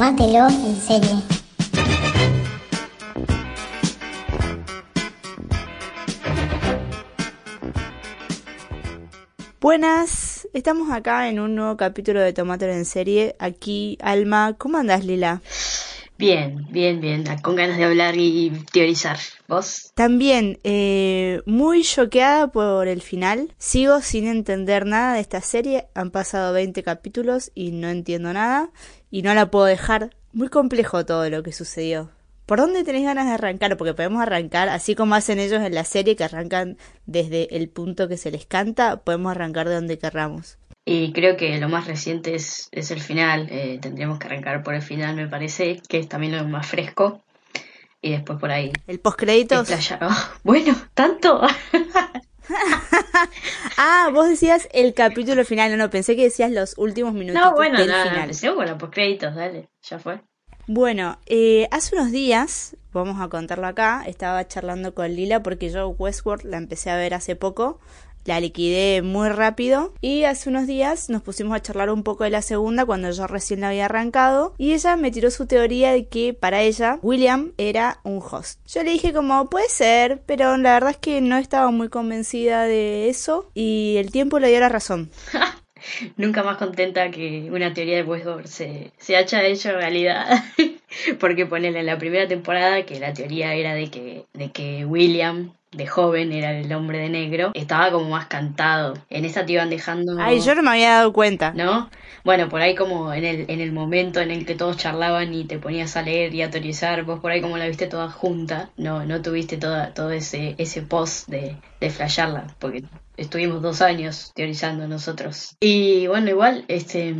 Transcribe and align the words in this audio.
Tómatelo 0.00 0.48
en 0.48 0.76
serie. 0.76 1.10
Buenas, 9.60 10.48
estamos 10.54 10.90
acá 10.90 11.28
en 11.28 11.38
un 11.38 11.54
nuevo 11.54 11.76
capítulo 11.76 12.22
de 12.22 12.32
Tomátelo 12.32 12.72
en 12.72 12.86
serie. 12.86 13.36
Aquí, 13.38 13.98
Alma, 14.00 14.54
¿cómo 14.56 14.78
andás, 14.78 15.04
Lila? 15.04 15.42
Bien, 16.16 16.66
bien, 16.70 17.00
bien, 17.02 17.24
con 17.42 17.56
ganas 17.56 17.76
de 17.76 17.84
hablar 17.84 18.14
y 18.16 18.52
teorizar. 18.72 19.18
¿Vos? 19.48 19.90
También, 19.94 20.58
eh, 20.64 21.40
muy 21.46 21.82
choqueada 21.82 22.48
por 22.52 22.88
el 22.88 23.02
final. 23.02 23.54
Sigo 23.58 24.00
sin 24.00 24.26
entender 24.26 24.84
nada 24.84 25.14
de 25.14 25.20
esta 25.20 25.40
serie. 25.40 25.88
Han 25.94 26.10
pasado 26.10 26.52
20 26.52 26.82
capítulos 26.82 27.50
y 27.54 27.72
no 27.72 27.88
entiendo 27.88 28.32
nada. 28.32 28.70
Y 29.10 29.22
no 29.22 29.34
la 29.34 29.50
puedo 29.50 29.66
dejar. 29.66 30.10
Muy 30.32 30.48
complejo 30.48 31.04
todo 31.04 31.28
lo 31.28 31.42
que 31.42 31.52
sucedió. 31.52 32.10
¿Por 32.46 32.58
dónde 32.58 32.82
tenéis 32.82 33.06
ganas 33.06 33.26
de 33.26 33.32
arrancar? 33.32 33.76
Porque 33.76 33.94
podemos 33.94 34.20
arrancar, 34.22 34.68
así 34.68 34.94
como 34.94 35.14
hacen 35.14 35.38
ellos 35.38 35.62
en 35.62 35.74
la 35.74 35.84
serie, 35.84 36.16
que 36.16 36.24
arrancan 36.24 36.78
desde 37.06 37.56
el 37.56 37.68
punto 37.68 38.08
que 38.08 38.16
se 38.16 38.30
les 38.30 38.44
canta, 38.44 39.02
podemos 39.02 39.30
arrancar 39.30 39.68
de 39.68 39.76
donde 39.76 39.98
querramos. 39.98 40.58
Y 40.84 41.12
creo 41.12 41.36
que 41.36 41.56
lo 41.58 41.68
más 41.68 41.86
reciente 41.86 42.34
es, 42.34 42.68
es 42.72 42.90
el 42.90 43.00
final. 43.00 43.46
Eh, 43.50 43.78
tendríamos 43.80 44.18
que 44.18 44.26
arrancar 44.26 44.64
por 44.64 44.74
el 44.74 44.82
final, 44.82 45.14
me 45.14 45.28
parece, 45.28 45.80
que 45.88 45.98
es 45.98 46.08
también 46.08 46.36
lo 46.36 46.44
más 46.48 46.66
fresco. 46.66 47.22
Y 48.02 48.10
después 48.12 48.40
por 48.40 48.50
ahí. 48.50 48.72
El 48.86 48.98
postcréditos. 48.98 49.70
Oh, 50.00 50.08
bueno, 50.42 50.74
tanto. 50.94 51.42
ah, 53.76 54.10
vos 54.12 54.28
decías 54.28 54.68
el 54.72 54.94
capítulo 54.94 55.44
final, 55.44 55.70
no, 55.70 55.76
no, 55.76 55.90
pensé 55.90 56.16
que 56.16 56.24
decías 56.24 56.50
los 56.50 56.76
últimos 56.78 57.14
minutos. 57.14 57.40
No, 57.40 57.54
bueno, 57.54 57.78
del 57.78 57.88
no, 57.88 58.02
final. 58.02 58.20
empecemos 58.22 58.56
con 58.56 58.66
los 58.66 58.78
postcréditos, 58.78 59.34
dale, 59.34 59.68
ya 59.82 59.98
fue. 59.98 60.20
Bueno, 60.66 61.18
eh, 61.26 61.66
hace 61.72 61.96
unos 61.96 62.12
días, 62.12 62.76
vamos 62.92 63.20
a 63.20 63.28
contarlo 63.28 63.66
acá, 63.66 64.04
estaba 64.06 64.46
charlando 64.46 64.94
con 64.94 65.14
Lila 65.14 65.42
porque 65.42 65.70
yo 65.70 65.88
Westworld 65.88 66.44
la 66.44 66.58
empecé 66.58 66.90
a 66.90 66.96
ver 66.96 67.14
hace 67.14 67.34
poco, 67.34 67.80
la 68.24 68.40
liquidé 68.40 69.02
muy 69.02 69.28
rápido 69.28 69.94
y 70.00 70.24
hace 70.24 70.48
unos 70.48 70.66
días 70.66 71.10
nos 71.10 71.22
pusimos 71.22 71.56
a 71.56 71.62
charlar 71.62 71.90
un 71.90 72.02
poco 72.02 72.24
de 72.24 72.30
la 72.30 72.42
segunda 72.42 72.84
cuando 72.84 73.10
yo 73.10 73.26
recién 73.26 73.60
la 73.60 73.68
había 73.68 73.86
arrancado 73.86 74.54
y 74.58 74.72
ella 74.72 74.96
me 74.96 75.10
tiró 75.10 75.30
su 75.30 75.46
teoría 75.46 75.92
de 75.92 76.08
que 76.08 76.34
para 76.34 76.62
ella 76.62 76.98
William 77.02 77.52
era 77.58 78.00
un 78.04 78.20
host. 78.22 78.60
Yo 78.66 78.82
le 78.82 78.92
dije 78.92 79.12
como 79.12 79.48
puede 79.48 79.68
ser, 79.68 80.22
pero 80.26 80.56
la 80.56 80.74
verdad 80.74 80.90
es 80.90 80.98
que 80.98 81.20
no 81.20 81.36
estaba 81.36 81.70
muy 81.70 81.88
convencida 81.88 82.64
de 82.64 83.08
eso 83.08 83.50
y 83.54 83.96
el 83.98 84.10
tiempo 84.10 84.38
le 84.38 84.48
dio 84.48 84.60
la 84.60 84.68
razón. 84.68 85.10
Nunca 86.16 86.42
más 86.42 86.58
contenta 86.58 87.10
que 87.10 87.48
una 87.50 87.72
teoría 87.72 87.96
de 87.96 88.02
Westworld 88.02 88.46
se, 88.46 88.92
se 88.98 89.16
haya 89.16 89.42
hecho 89.44 89.72
realidad. 89.72 90.44
Porque 91.20 91.46
ponele 91.46 91.80
en 91.80 91.86
la 91.86 91.98
primera 91.98 92.28
temporada 92.28 92.84
que 92.84 93.00
la 93.00 93.14
teoría 93.14 93.54
era 93.54 93.74
de 93.74 93.90
que, 93.90 94.24
de 94.32 94.50
que 94.50 94.84
William 94.84 95.54
de 95.72 95.86
joven 95.86 96.32
era 96.32 96.52
el 96.52 96.72
hombre 96.72 96.98
de 96.98 97.08
negro, 97.08 97.52
estaba 97.54 97.90
como 97.90 98.10
más 98.10 98.26
cantado. 98.26 98.94
En 99.08 99.24
esta 99.24 99.46
te 99.46 99.52
iban 99.52 99.70
dejando. 99.70 100.16
Ay, 100.18 100.40
yo 100.40 100.54
no 100.54 100.62
me 100.62 100.70
había 100.70 100.90
dado 100.96 101.12
cuenta. 101.12 101.52
¿No? 101.52 101.90
Bueno, 102.24 102.48
por 102.48 102.60
ahí 102.60 102.74
como 102.74 103.12
en 103.14 103.24
el, 103.24 103.44
en 103.48 103.60
el 103.60 103.72
momento 103.72 104.20
en 104.20 104.30
el 104.30 104.44
que 104.44 104.54
todos 104.54 104.76
charlaban 104.76 105.32
y 105.32 105.44
te 105.44 105.58
ponías 105.58 105.96
a 105.96 106.02
leer 106.02 106.34
y 106.34 106.42
a 106.42 106.50
teorizar, 106.50 107.04
vos 107.04 107.20
por 107.20 107.30
ahí 107.30 107.40
como 107.40 107.56
la 107.56 107.66
viste 107.66 107.86
toda 107.86 108.10
junta, 108.10 108.70
no, 108.76 109.06
no 109.06 109.22
tuviste 109.22 109.56
toda, 109.56 109.94
todo 109.94 110.10
ese, 110.10 110.54
ese 110.58 110.82
post 110.82 111.28
de, 111.28 111.56
de 111.80 111.90
flashearla, 111.90 112.48
porque 112.58 112.84
estuvimos 113.20 113.62
dos 113.62 113.82
años 113.82 114.32
teorizando 114.34 114.88
nosotros. 114.88 115.56
Y 115.60 116.06
bueno, 116.06 116.30
igual, 116.30 116.64
este, 116.68 117.14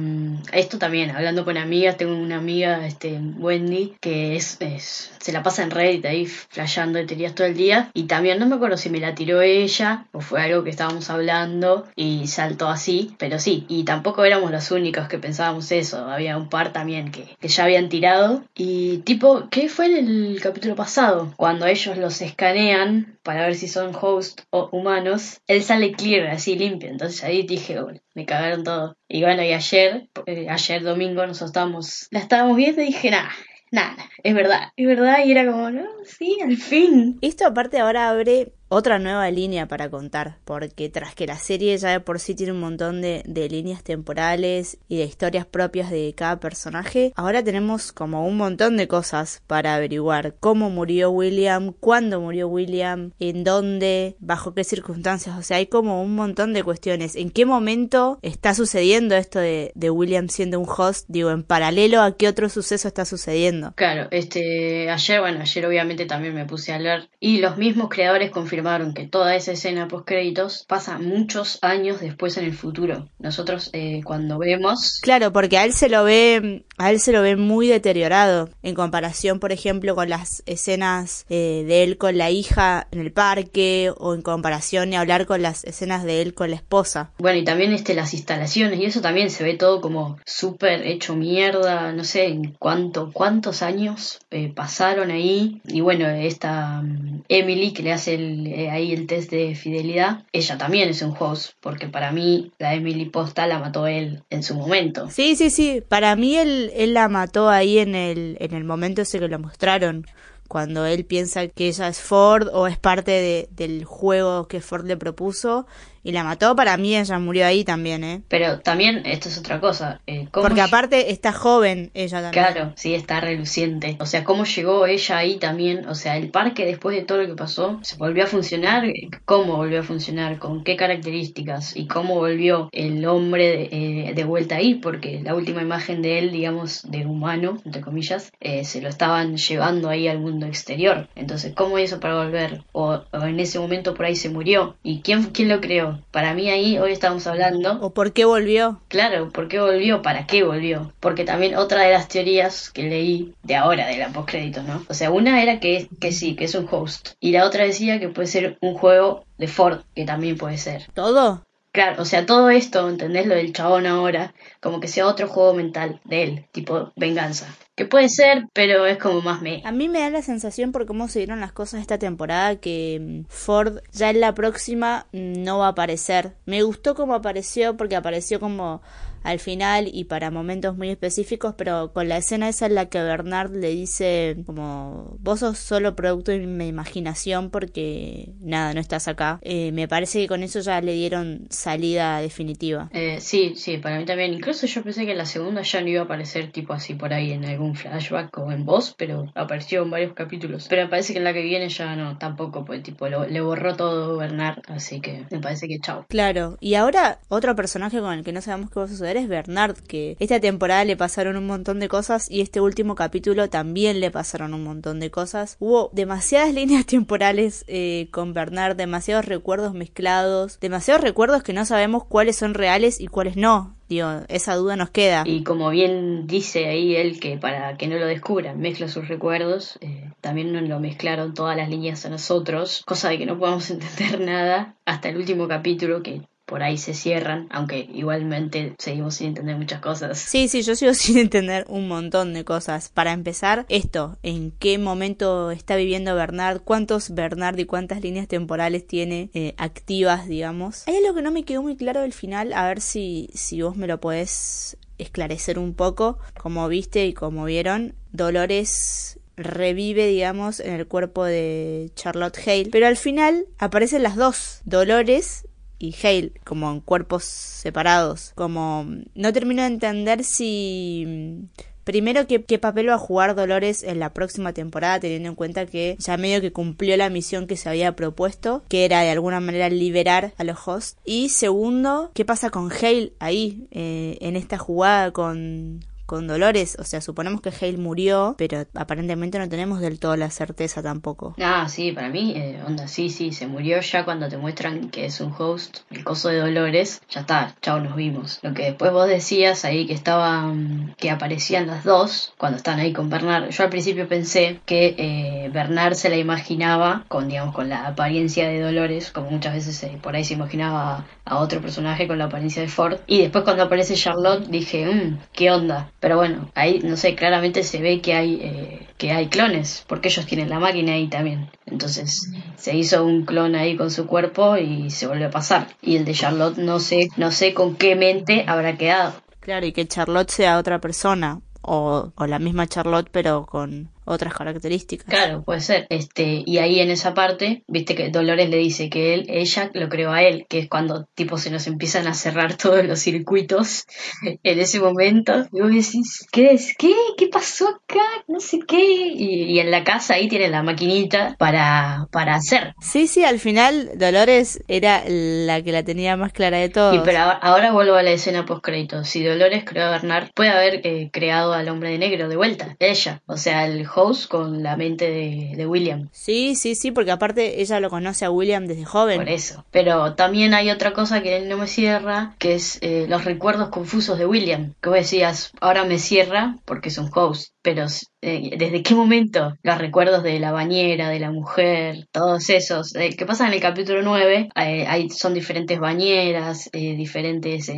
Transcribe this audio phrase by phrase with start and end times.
[0.53, 5.43] esto también, hablando con amigas, tengo una amiga, este, Wendy, que es, es se la
[5.43, 7.91] pasa en Reddit ahí flasheando de teorías todo el día.
[7.95, 11.11] Y también no me acuerdo si me la tiró ella o fue algo que estábamos
[11.11, 16.37] hablando y saltó así, pero sí, y tampoco éramos los únicos que pensábamos eso, había
[16.37, 18.45] un par también que, que ya habían tirado.
[18.55, 21.33] Y tipo, ¿qué fue en el capítulo pasado?
[21.37, 26.57] Cuando ellos los escanean para ver si son host o humanos, él sale clear, así
[26.57, 26.89] limpio.
[26.89, 27.77] Entonces ahí dije,
[28.15, 28.97] me cagaron todo.
[29.09, 33.31] Y bueno, y ayer, eh, ayer domingo, nosotros estábamos, la estábamos viendo y dije, nada,
[33.71, 35.25] nada, es verdad, es verdad.
[35.25, 37.19] Y era como, no, sí, al fin.
[37.23, 41.91] Esto aparte ahora abre otra nueva línea para contar, porque tras que la serie ya
[41.91, 46.15] de por sí tiene un montón de, de, líneas temporales y de historias propias de
[46.17, 52.21] cada personaje, ahora tenemos como un montón de cosas para averiguar cómo murió William, cuándo
[52.21, 57.17] murió William, en dónde, bajo qué circunstancias, o sea, hay como un montón de cuestiones.
[57.17, 61.07] ¿En qué momento está sucediendo esto de, de William siendo un host?
[61.09, 63.73] Digo, en paralelo a qué otro suceso está sucediendo.
[63.75, 68.31] Claro, este, ayer, bueno, ayer obviamente también me puse a leer y los mismos creadores
[68.31, 68.60] confirmaron
[68.95, 73.09] que toda esa escena post créditos pasa muchos años después en el futuro.
[73.19, 77.21] Nosotros eh, cuando vemos Claro, porque a él se lo ve a él se lo
[77.21, 82.31] ve muy deteriorado en comparación, por ejemplo, con las escenas eh, de él con la
[82.31, 86.49] hija en el parque o en comparación y hablar con las escenas de él con
[86.49, 87.11] la esposa.
[87.19, 91.15] Bueno, y también este las instalaciones y eso también se ve todo como súper hecho
[91.15, 97.73] mierda, no sé en cuánto cuántos años eh, pasaron ahí y bueno, esta um, Emily
[97.73, 101.53] que le hace el eh, ahí el test de fidelidad, ella también es un host,
[101.61, 105.11] porque para mí la Emily Posta la mató él en su momento.
[105.11, 106.39] Sí, sí, sí, para mí
[106.75, 110.07] él, la mató ahí en el, en el momento ese que lo mostraron
[110.49, 114.85] cuando él piensa que ella es Ford o es parte de, del juego que Ford
[114.85, 115.67] le propuso
[116.03, 118.23] y la mató, para mí ella murió ahí también, ¿eh?
[118.29, 120.01] Pero también, esto es otra cosa.
[120.07, 122.45] Eh, Porque aparte está joven ella también.
[122.45, 123.97] Claro, sí, está reluciente.
[124.01, 125.87] O sea, cómo llegó ella ahí también.
[125.87, 128.85] O sea, el parque después de todo lo que pasó, ¿se volvió a funcionar?
[129.25, 130.39] ¿Cómo volvió a funcionar?
[130.39, 131.77] ¿Con qué características?
[131.77, 134.75] ¿Y cómo volvió el hombre de, eh, de vuelta ahí?
[134.77, 139.37] Porque la última imagen de él, digamos, de humano, entre comillas, eh, se lo estaban
[139.37, 141.09] llevando ahí al mundo exterior.
[141.15, 142.63] Entonces, ¿cómo hizo para volver?
[142.73, 144.77] O, o en ese momento por ahí se murió.
[144.83, 145.90] ¿Y quién, quién lo creó?
[146.11, 147.79] Para mí ahí hoy estamos hablando.
[147.81, 148.81] ¿O por qué volvió?
[148.89, 150.03] Claro, ¿por qué volvió?
[150.03, 150.93] ¿Para qué volvió?
[151.01, 154.85] Porque también otra de las teorías que leí de ahora, de la postcréditos, ¿no?
[154.89, 157.11] O sea, una era que, que sí, que es un host.
[157.21, 160.87] Y la otra decía que puede ser un juego de Ford, que también puede ser.
[160.95, 161.45] ¿Todo?
[161.73, 163.27] Claro, o sea, todo esto, ¿entendés?
[163.27, 167.47] Lo del chabón ahora, como que sea otro juego mental de él, tipo venganza.
[167.77, 169.63] Que puede ser, pero es como más me.
[169.65, 172.99] A mí me da la sensación por cómo se dieron las cosas esta temporada que
[173.01, 176.35] mm, Ford ya en la próxima no va a aparecer.
[176.45, 178.83] Me gustó cómo apareció porque apareció como
[179.23, 183.03] al final y para momentos muy específicos, pero con la escena esa en la que
[183.03, 189.09] Bernard le dice como vos sos solo producto de mi imaginación porque nada, no estás
[189.09, 189.39] acá.
[189.43, 192.89] Eh, me parece que con eso ya le dieron salida definitiva.
[192.93, 194.35] Eh, sí, sí, para mí también.
[194.35, 197.13] Incluso yo pensé que en la segunda ya no iba a aparecer tipo así por
[197.13, 200.67] ahí en algún flashback o en voz, pero apareció en varios capítulos.
[200.69, 203.77] Pero me parece que en la que viene ya no, tampoco, pues tipo le borró
[203.77, 206.07] todo Bernard, así que me parece que chao.
[206.09, 209.29] Claro, y ahora otro personaje con el que no sabemos qué va a suceder es
[209.29, 214.01] Bernard, que esta temporada le pasaron un montón de cosas y este último capítulo también
[214.01, 215.57] le pasaron un montón de cosas.
[215.59, 222.05] Hubo demasiadas líneas temporales eh, con Bernard, demasiados recuerdos mezclados, demasiados recuerdos que no sabemos
[222.05, 223.77] cuáles son reales y cuáles no.
[223.91, 225.25] Digo, esa duda nos queda.
[225.27, 229.79] Y como bien dice ahí él que para que no lo descubran, mezcla sus recuerdos,
[229.81, 233.69] eh, también nos lo mezclaron todas las líneas a nosotros, cosa de que no podemos
[233.73, 239.29] entender nada hasta el último capítulo que por ahí se cierran, aunque igualmente seguimos sin
[239.29, 240.19] entender muchas cosas.
[240.19, 242.89] Sí, sí, yo sigo sin entender un montón de cosas.
[242.89, 246.63] Para empezar, esto, ¿en qué momento está viviendo Bernard?
[246.63, 250.89] ¿Cuántos Bernard y cuántas líneas temporales tiene eh, activas, digamos?
[250.89, 253.77] Hay algo que no me quedó muy claro del final, a ver si, si vos
[253.77, 256.19] me lo podés esclarecer un poco.
[256.37, 262.71] Como viste y como vieron, Dolores revive, digamos, en el cuerpo de Charlotte Hale.
[262.73, 265.47] Pero al final aparecen las dos, Dolores
[265.81, 268.33] y Hale como en cuerpos separados.
[268.37, 271.49] Como no termino de entender si
[271.85, 275.67] Primero, ¿qué, ¿qué, papel va a jugar Dolores en la próxima temporada, teniendo en cuenta
[275.67, 279.41] que ya medio que cumplió la misión que se había propuesto, que era de alguna
[279.41, 280.99] manera liberar a los hosts.
[281.05, 285.81] Y segundo, ¿qué pasa con Hale ahí, eh, en esta jugada con,
[286.11, 286.77] con Dolores.
[286.81, 291.37] O sea, suponemos que Hale murió, pero aparentemente no tenemos del todo la certeza tampoco.
[291.41, 295.05] Ah, sí, para mí, eh, onda, sí, sí, se murió ya cuando te muestran que
[295.05, 298.41] es un host, el coso de Dolores, ya está, chao, nos vimos.
[298.43, 302.93] Lo que después vos decías ahí que estaban, que aparecían las dos cuando estaban ahí
[302.93, 303.51] con Bernard.
[303.51, 308.49] Yo al principio pensé que eh, Bernard se la imaginaba con, digamos, con la apariencia
[308.49, 312.25] de Dolores, como muchas veces eh, por ahí se imaginaba a otro personaje con la
[312.25, 312.99] apariencia de Ford.
[313.07, 315.93] Y después cuando aparece Charlotte dije, mmm, ¿qué onda?
[316.01, 320.09] Pero bueno, ahí no sé, claramente se ve que hay eh, que hay clones, porque
[320.09, 321.51] ellos tienen la máquina ahí también.
[321.67, 325.69] Entonces se hizo un clon ahí con su cuerpo y se volvió a pasar.
[325.83, 329.15] Y el de Charlotte no sé, no sé con qué mente habrá quedado.
[329.41, 331.41] Claro, y que Charlotte sea otra persona.
[331.63, 335.07] O, o la misma Charlotte pero con otras características.
[335.07, 335.87] Claro, puede ser.
[335.89, 339.89] Este, y ahí en esa parte, viste que Dolores le dice que él, ella lo
[339.89, 343.87] creó a él, que es cuando tipo se nos empiezan a cerrar todos los circuitos
[344.43, 345.47] en ese momento.
[345.53, 346.75] Y vos decís, ¿qué es?
[346.77, 346.95] ¿Qué?
[347.17, 348.05] ¿Qué pasó acá?
[348.29, 349.13] No sé qué.
[349.15, 352.75] Y, en la casa ahí tiene la maquinita para, para hacer.
[352.81, 356.95] Sí, sí, al final Dolores era la que la tenía más clara de todo.
[356.95, 359.05] Y pero ahora, vuelvo a la escena post crédito.
[359.05, 362.77] Si Dolores creó a Bernard, puede haber eh, creado al hombre de negro de vuelta.
[362.79, 363.23] Ella.
[363.27, 363.87] O sea, el
[364.29, 366.09] con la mente de, William.
[366.13, 369.19] Sí, sí, sí, porque aparte ella lo conoce a William desde joven.
[369.19, 369.65] Por eso.
[369.71, 374.19] Pero también hay otra cosa que no me cierra, que es eh, los recuerdos confusos
[374.19, 374.75] de William.
[374.81, 377.87] Que vos decías, ahora me cierra porque es un host pero
[378.23, 379.55] eh, ¿desde qué momento?
[379.63, 382.95] Los recuerdos de la bañera, de la mujer, todos esos.
[382.95, 384.51] Eh, ¿Qué pasa en el capítulo 9?
[384.55, 387.71] Eh, hay, son diferentes bañeras, diferentes...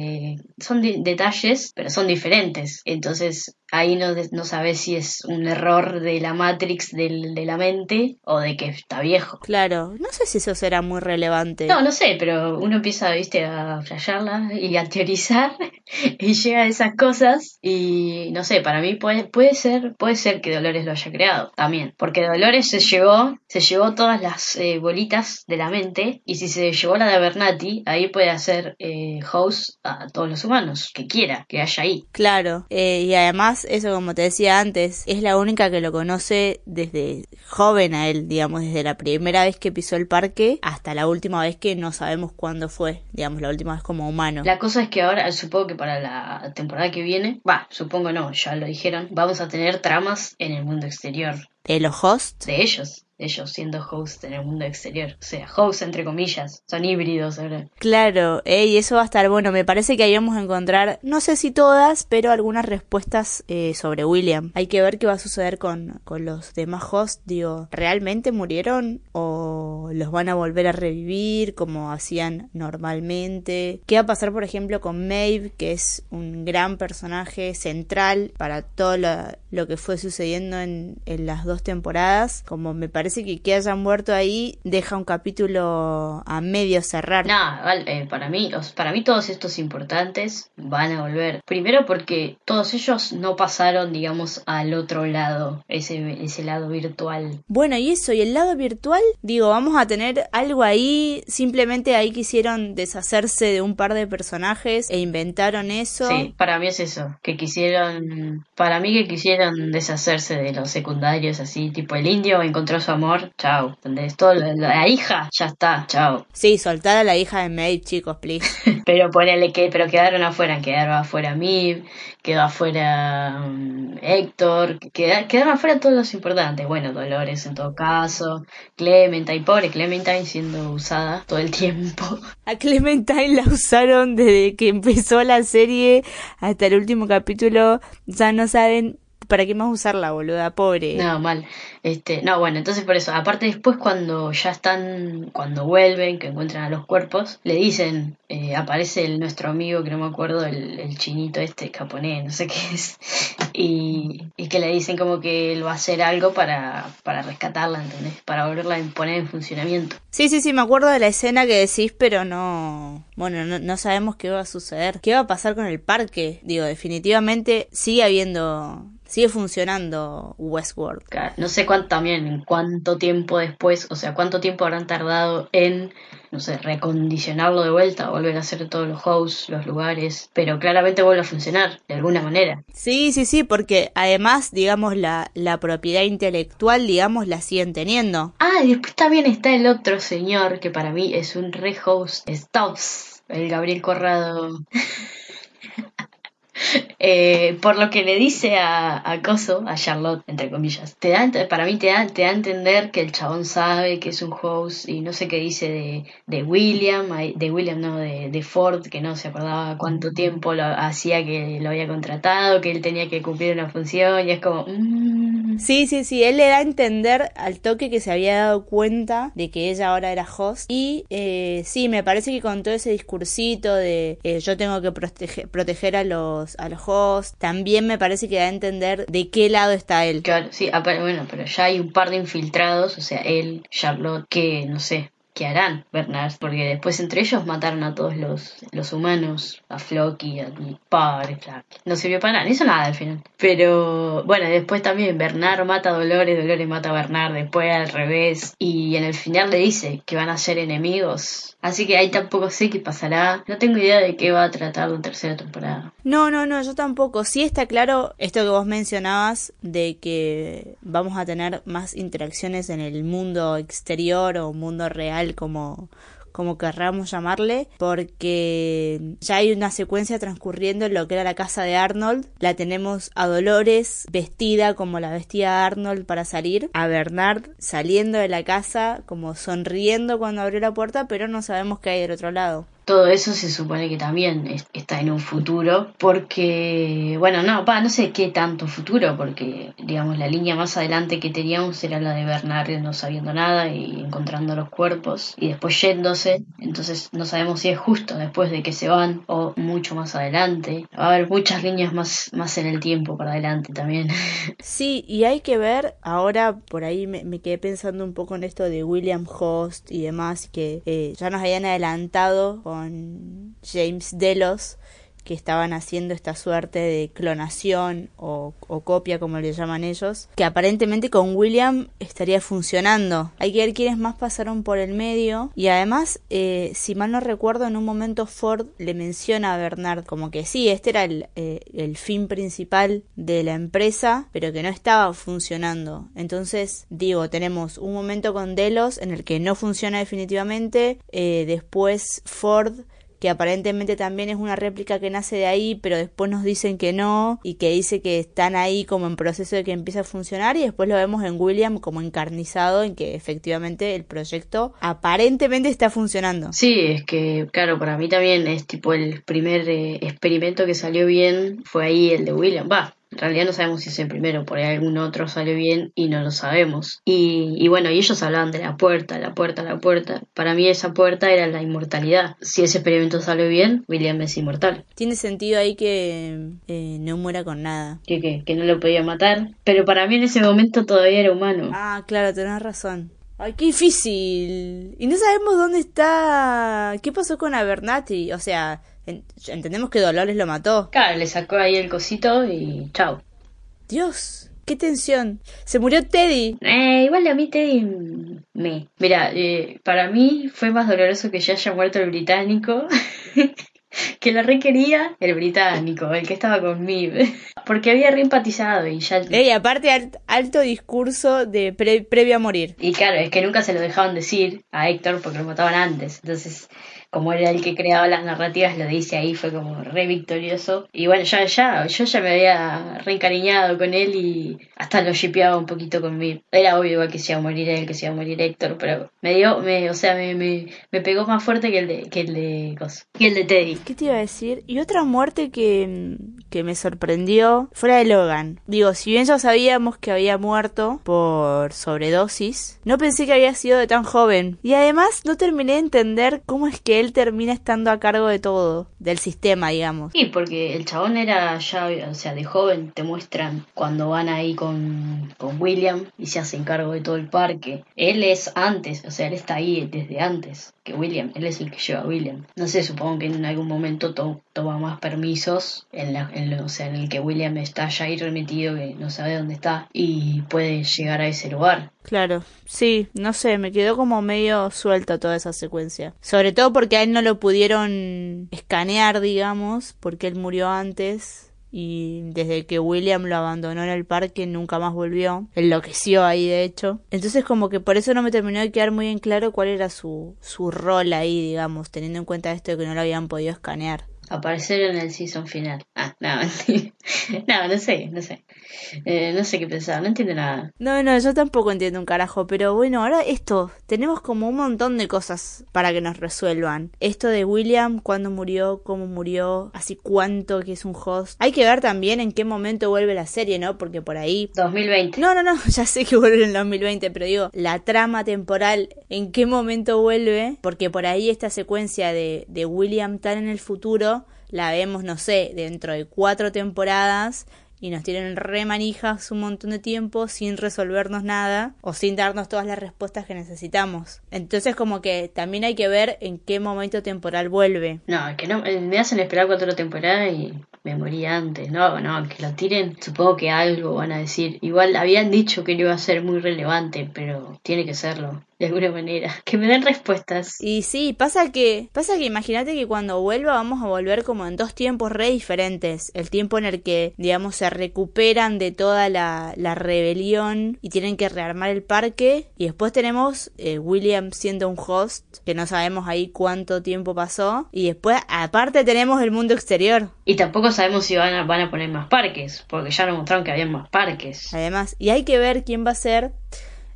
[0.58, 2.82] son detalles, pero son diferentes.
[2.84, 7.56] Entonces ahí no, no sabes si es un error de la Matrix del, de la
[7.56, 9.38] mente o de que está viejo.
[9.38, 11.66] Claro, no sé si eso será muy relevante.
[11.66, 15.52] No, no sé, pero uno empieza, viste, a flashearla y a teorizar
[16.18, 20.40] y llega a esas cosas y no sé, para mí puede, puede ser puede ser
[20.40, 24.78] que Dolores lo haya creado también, porque Dolores se llevó, se llevó todas las eh,
[24.78, 29.20] bolitas de la mente y si se llevó la de Bernati, ahí puede hacer eh,
[29.32, 32.04] host a todos los humanos que quiera, que haya ahí.
[32.12, 36.60] Claro, eh, y además eso como te decía antes, es la única que lo conoce
[36.66, 41.06] desde joven a él, digamos, desde la primera vez que pisó el parque hasta la
[41.06, 44.42] última vez que no sabemos cuándo fue, digamos, la última vez como humano.
[44.44, 48.32] La cosa es que ahora, supongo que para la temporada que viene, va, supongo no,
[48.32, 51.48] ya lo dijeron, vamos a tener tramas en el mundo exterior.
[51.64, 52.46] ¿De los hosts?
[52.46, 55.12] De ellos ellos siendo hosts en el mundo exterior.
[55.12, 57.38] O sea, hosts entre comillas, son híbridos.
[57.78, 59.52] Claro, y eso va a estar bueno.
[59.52, 63.74] Me parece que ahí vamos a encontrar, no sé si todas, pero algunas respuestas eh,
[63.74, 64.52] sobre William.
[64.54, 67.22] Hay que ver qué va a suceder con, con los demás hosts.
[67.24, 73.80] Digo, ¿realmente murieron o los van a volver a revivir como hacían normalmente?
[73.86, 78.62] ¿Qué va a pasar, por ejemplo, con Maeve, que es un gran personaje central para
[78.62, 82.42] todo lo, que fue sucediendo en, en las dos temporadas?
[82.46, 87.26] Como me parece que que hayan muerto ahí deja un capítulo a medio cerrar.
[87.26, 91.40] No, vale, para mí, para mí todos estos importantes van a volver.
[91.44, 97.42] Primero porque todos ellos no pasaron, digamos, al otro lado, ese, ese lado virtual.
[97.48, 102.12] Bueno, y eso, y el lado virtual, digo, vamos a tener algo ahí, simplemente ahí
[102.12, 106.08] quisieron deshacerse de un par de personajes e inventaron eso.
[106.08, 111.40] Sí, para mí es eso, que quisieron, para mí que quisieron deshacerse de los secundarios
[111.40, 113.01] así, tipo el indio encontró su amor,
[113.36, 114.16] chao, ¿entendés?
[114.16, 116.26] Todo, la, hija, ya está, chao.
[116.32, 118.46] Sí, soltar a la hija de Maeve, chicos, please.
[118.86, 121.84] pero ponele que, pero quedaron afuera, quedaron afuera Mib,
[122.22, 126.66] quedó afuera um, Héctor, quedaron afuera todos los importantes.
[126.66, 128.44] Bueno, Dolores en todo caso,
[128.76, 132.04] Clementine, pobre Clementine siendo usada todo el tiempo.
[132.46, 136.04] A Clementine la usaron desde que empezó la serie
[136.38, 137.80] hasta el último capítulo.
[138.06, 138.98] Ya no saben
[139.32, 140.50] ¿para qué más usarla, boluda?
[140.50, 140.96] Pobre.
[140.96, 141.46] No, mal.
[141.82, 146.64] Este, no, bueno, entonces por eso, aparte después cuando ya están, cuando vuelven, que encuentran
[146.64, 150.98] a los cuerpos, le dicen, eh, aparece el, nuestro amigo, que no me acuerdo, el,
[150.98, 152.98] chinito este japonés, no sé qué es,
[153.54, 157.82] y, y, que le dicen como que él va a hacer algo para, para rescatarla,
[157.82, 158.20] ¿entendés?
[158.26, 159.96] Para volverla a poner en funcionamiento.
[160.10, 163.76] Sí, sí, sí, me acuerdo de la escena que decís, pero no, bueno, no, no
[163.78, 165.00] sabemos qué va a suceder.
[165.00, 166.40] ¿Qué va a pasar con el parque?
[166.42, 171.02] Digo, definitivamente sigue habiendo sigue funcionando Westworld.
[171.36, 175.92] No sé cuánto también, cuánto tiempo después, o sea, cuánto tiempo habrán tardado en,
[176.30, 181.02] no sé, recondicionarlo de vuelta, volver a hacer todos los hosts, los lugares, pero claramente
[181.02, 182.64] vuelve a funcionar de alguna manera.
[182.72, 188.32] Sí, sí, sí, porque además, digamos, la, la propiedad intelectual, digamos, la siguen teniendo.
[188.38, 193.24] Ah, y después también está el otro señor que para mí es un re-host, Stops,
[193.28, 194.60] el Gabriel Corrado.
[197.04, 201.28] Eh, por lo que le dice a, a Coso, a Charlotte, entre comillas, te da,
[201.48, 204.32] para mí te da, te da a entender que el chabón sabe que es un
[204.40, 208.86] host y no sé qué dice de, de William, de William no, de, de, Ford,
[208.86, 213.08] que no se acordaba cuánto tiempo lo hacía que lo había contratado, que él tenía
[213.10, 214.64] que cumplir una función y es como...
[214.68, 215.58] Mm.
[215.58, 219.32] Sí, sí, sí, él le da a entender al toque que se había dado cuenta
[219.34, 222.90] de que ella ahora era host y eh, sí, me parece que con todo ese
[222.90, 227.98] discursito de eh, yo tengo que proteger, proteger a los a los hosts, también me
[227.98, 230.22] parece que da a entender de qué lado está él.
[230.22, 234.66] Claro, sí, bueno, pero ya hay un par de infiltrados, o sea, él, Charlotte, que
[234.66, 236.32] no sé, ¿qué harán Bernard?
[236.38, 240.52] Porque después entre ellos mataron a todos los, los humanos, a Floki, a
[240.88, 241.64] pobre Clark.
[241.84, 243.22] No sirvió para nada, no hizo nada al final.
[243.38, 248.54] Pero bueno, después también Bernard mata a Dolores, Dolores mata a Bernard, después al revés.
[248.58, 251.56] Y en el final le dice que van a ser enemigos.
[251.62, 253.44] Así que ahí tampoco sé qué pasará.
[253.46, 255.92] No tengo idea de qué va a tratar la tercera temporada.
[256.02, 257.24] No, no, no, yo tampoco.
[257.24, 262.80] Sí está claro esto que vos mencionabas de que vamos a tener más interacciones en
[262.80, 265.88] el mundo exterior o mundo real como,
[266.32, 271.62] como querramos llamarle, porque ya hay una secuencia transcurriendo en lo que era la casa
[271.62, 272.26] de Arnold.
[272.38, 278.28] La tenemos a Dolores vestida como la vestía Arnold para salir, a Bernard saliendo de
[278.28, 282.30] la casa como sonriendo cuando abrió la puerta, pero no sabemos qué hay del otro
[282.30, 287.80] lado todo eso se supone que también está en un futuro, porque, bueno, no, pa,
[287.80, 292.14] no sé qué tanto futuro, porque, digamos, la línea más adelante que teníamos era la
[292.14, 297.60] de Bernard no sabiendo nada y encontrando los cuerpos y después yéndose, entonces no sabemos
[297.60, 300.86] si es justo después de que se van o mucho más adelante.
[300.98, 304.08] Va a haber muchas líneas más, más en el tiempo para adelante también.
[304.60, 308.64] Sí, y hay que ver, ahora por ahí me, quedé pensando un poco en esto
[308.64, 314.78] de William Host y demás, que eh, ya nos habían adelantado con James Delos
[315.24, 321.10] que estaban haciendo esta suerte de clonación o, copia como le llaman ellos, que aparentemente
[321.10, 323.30] con William estaría funcionando.
[323.38, 327.20] Hay que ver quiénes más pasaron por el medio y además, eh, si mal no
[327.20, 331.28] recuerdo, en un momento Ford le menciona a Bernard como que sí, este era el,
[331.36, 336.08] eh, el fin principal de la empresa, pero que no estaba funcionando.
[336.14, 342.22] Entonces, digo, tenemos un momento con Delos en el que no funciona definitivamente, eh, después
[342.24, 342.80] Ford
[343.22, 346.92] que aparentemente también es una réplica que nace de ahí, pero después nos dicen que
[346.92, 350.56] no, y que dice que están ahí como en proceso de que empiece a funcionar,
[350.56, 355.88] y después lo vemos en William como encarnizado en que efectivamente el proyecto aparentemente está
[355.88, 356.52] funcionando.
[356.52, 361.06] Sí, es que, claro, para mí también es tipo el primer eh, experimento que salió
[361.06, 362.68] bien, fue ahí el de William.
[362.68, 365.92] Va, en realidad no sabemos si es el primero, por ahí algún otro salió bien
[365.94, 367.00] y no lo sabemos.
[367.04, 370.22] Y, y, bueno, y ellos hablaban de la puerta, la puerta, la puerta.
[370.34, 372.36] Para mí esa puerta era la inmortalidad.
[372.40, 374.84] Si ese experimento salió bien, William es inmortal.
[374.94, 378.00] Tiene sentido ahí que eh, no muera con nada.
[378.06, 378.42] ¿Que qué?
[378.44, 379.50] Que no lo podía matar.
[379.64, 381.70] Pero para mí en ese momento todavía era humano.
[381.72, 383.12] Ah, claro, tenés razón.
[383.38, 384.94] Ay, qué difícil.
[384.98, 386.94] Y no sabemos dónde está.
[387.02, 388.32] ¿Qué pasó con Abernathy?
[388.32, 390.90] O sea, entendemos que Dolores lo mató.
[390.90, 393.22] Claro, le sacó ahí el cosito y chao.
[393.88, 395.40] Dios, qué tensión.
[395.64, 396.56] Se murió Teddy.
[396.60, 397.86] Eh, igual a mí Teddy
[398.54, 398.88] me.
[398.98, 402.86] Mira, eh, para mí fue más doloroso que ya haya muerto el británico.
[404.20, 407.16] que la requería el británico, el que estaba conmigo.
[407.66, 409.20] Porque había reempatizado y ya.
[409.30, 412.74] Y aparte, alto discurso de previo a morir.
[412.80, 416.18] Y claro, es que nunca se lo dejaban decir a Héctor porque lo mataban antes.
[416.22, 416.68] Entonces,
[417.12, 420.88] como era el que creaba las narrativas, lo dice ahí, fue como re victorioso.
[420.94, 425.58] Y bueno, ya, ya, yo ya me había reencariñado con él y hasta lo shipeaba
[425.58, 426.40] un poquito conmigo.
[426.50, 429.10] Era obvio que se iba a morir él, que se iba a morir Héctor, pero
[429.20, 432.20] me dio, me, o sea, me, me, me pegó más fuerte que el de, que
[432.20, 432.78] el de
[433.12, 433.74] que el de Teddy.
[433.84, 434.64] ¿Qué te iba a decir?
[434.66, 436.16] Y otra muerte que,
[436.52, 438.60] que me sorprendió fue la de Logan.
[438.66, 443.78] Digo, si bien ya sabíamos que había muerto por sobredosis, no pensé que había sido
[443.78, 444.58] de tan joven.
[444.62, 448.38] Y además no terminé de entender cómo es que él termina estando a cargo de
[448.38, 450.12] todo, del sistema, digamos.
[450.12, 454.54] Sí, porque el chabón era ya, o sea, de joven, te muestran cuando van ahí
[454.54, 457.82] con, con William y se hacen cargo de todo el parque.
[457.96, 461.70] Él es antes, o sea, él está ahí desde antes que William, él es el
[461.70, 462.44] que lleva a William.
[462.56, 466.30] No sé, supongo que en algún momento toma más permisos, en, la,
[466.62, 469.88] o sea, en el que William está ya ahí remitido, que no sabe dónde está,
[469.92, 471.92] y puede llegar a ese lugar.
[472.02, 476.14] Claro, sí, no sé, me quedó como medio suelta toda esa secuencia.
[476.20, 482.20] Sobre todo porque a él no lo pudieron escanear, digamos, porque él murió antes y
[482.32, 485.48] desde que William lo abandonó en el parque nunca más volvió.
[485.54, 487.00] Enloqueció ahí, de hecho.
[487.10, 489.88] Entonces como que por eso no me terminó de quedar muy en claro cuál era
[489.88, 493.50] su, su rol ahí, digamos, teniendo en cuenta esto de que no lo habían podido
[493.50, 495.84] escanear aparecer en el season final.
[495.94, 496.36] Ah, no,
[497.48, 498.44] no, no sé, no sé.
[499.04, 500.72] Eh, no sé qué pensar, no entiendo nada.
[500.78, 504.98] No, no, yo tampoco entiendo un carajo, pero bueno, ahora esto, tenemos como un montón
[504.98, 506.90] de cosas para que nos resuelvan.
[507.00, 511.36] Esto de William, cuándo murió, cómo murió, así cuánto que es un host.
[511.38, 513.78] Hay que ver también en qué momento vuelve la serie, ¿no?
[513.78, 514.50] Porque por ahí...
[514.54, 515.20] 2020.
[515.20, 519.32] No, no, no, ya sé que vuelve en 2020, pero digo, la trama temporal, en
[519.32, 524.21] qué momento vuelve, porque por ahí esta secuencia de, de William tan en el futuro
[524.52, 527.46] la vemos, no sé, dentro de cuatro temporadas
[527.80, 532.48] y nos tienen re manijas un montón de tiempo sin resolvernos nada o sin darnos
[532.48, 534.22] todas las respuestas que necesitamos.
[534.30, 537.98] Entonces como que también hay que ver en qué momento temporal vuelve.
[538.06, 540.52] No, es que no, eh, me hacen esperar cuatro temporadas y
[540.84, 541.72] me morí antes.
[541.72, 544.58] No, no, que lo tiren, supongo que algo van a decir.
[544.60, 548.68] Igual habían dicho que no iba a ser muy relevante, pero tiene que serlo de
[548.68, 549.34] alguna manera.
[549.44, 550.60] Que me den respuestas.
[550.60, 554.56] Y sí, pasa que, pasa que imagínate que cuando vuelva vamos a volver como en
[554.56, 556.12] dos tiempos re diferentes.
[556.14, 561.16] El tiempo en el que, digamos, se recuperan de toda la, la rebelión y tienen
[561.16, 562.46] que rearmar el parque.
[562.56, 567.68] Y después tenemos eh, William siendo un host, que no sabemos ahí cuánto tiempo pasó.
[567.72, 570.10] Y después, aparte, tenemos el mundo exterior.
[570.24, 573.44] Y tampoco sabemos si van a, van a poner más parques, porque ya nos mostraron
[573.44, 574.54] que había más parques.
[574.54, 576.30] Además, y hay que ver quién va a ser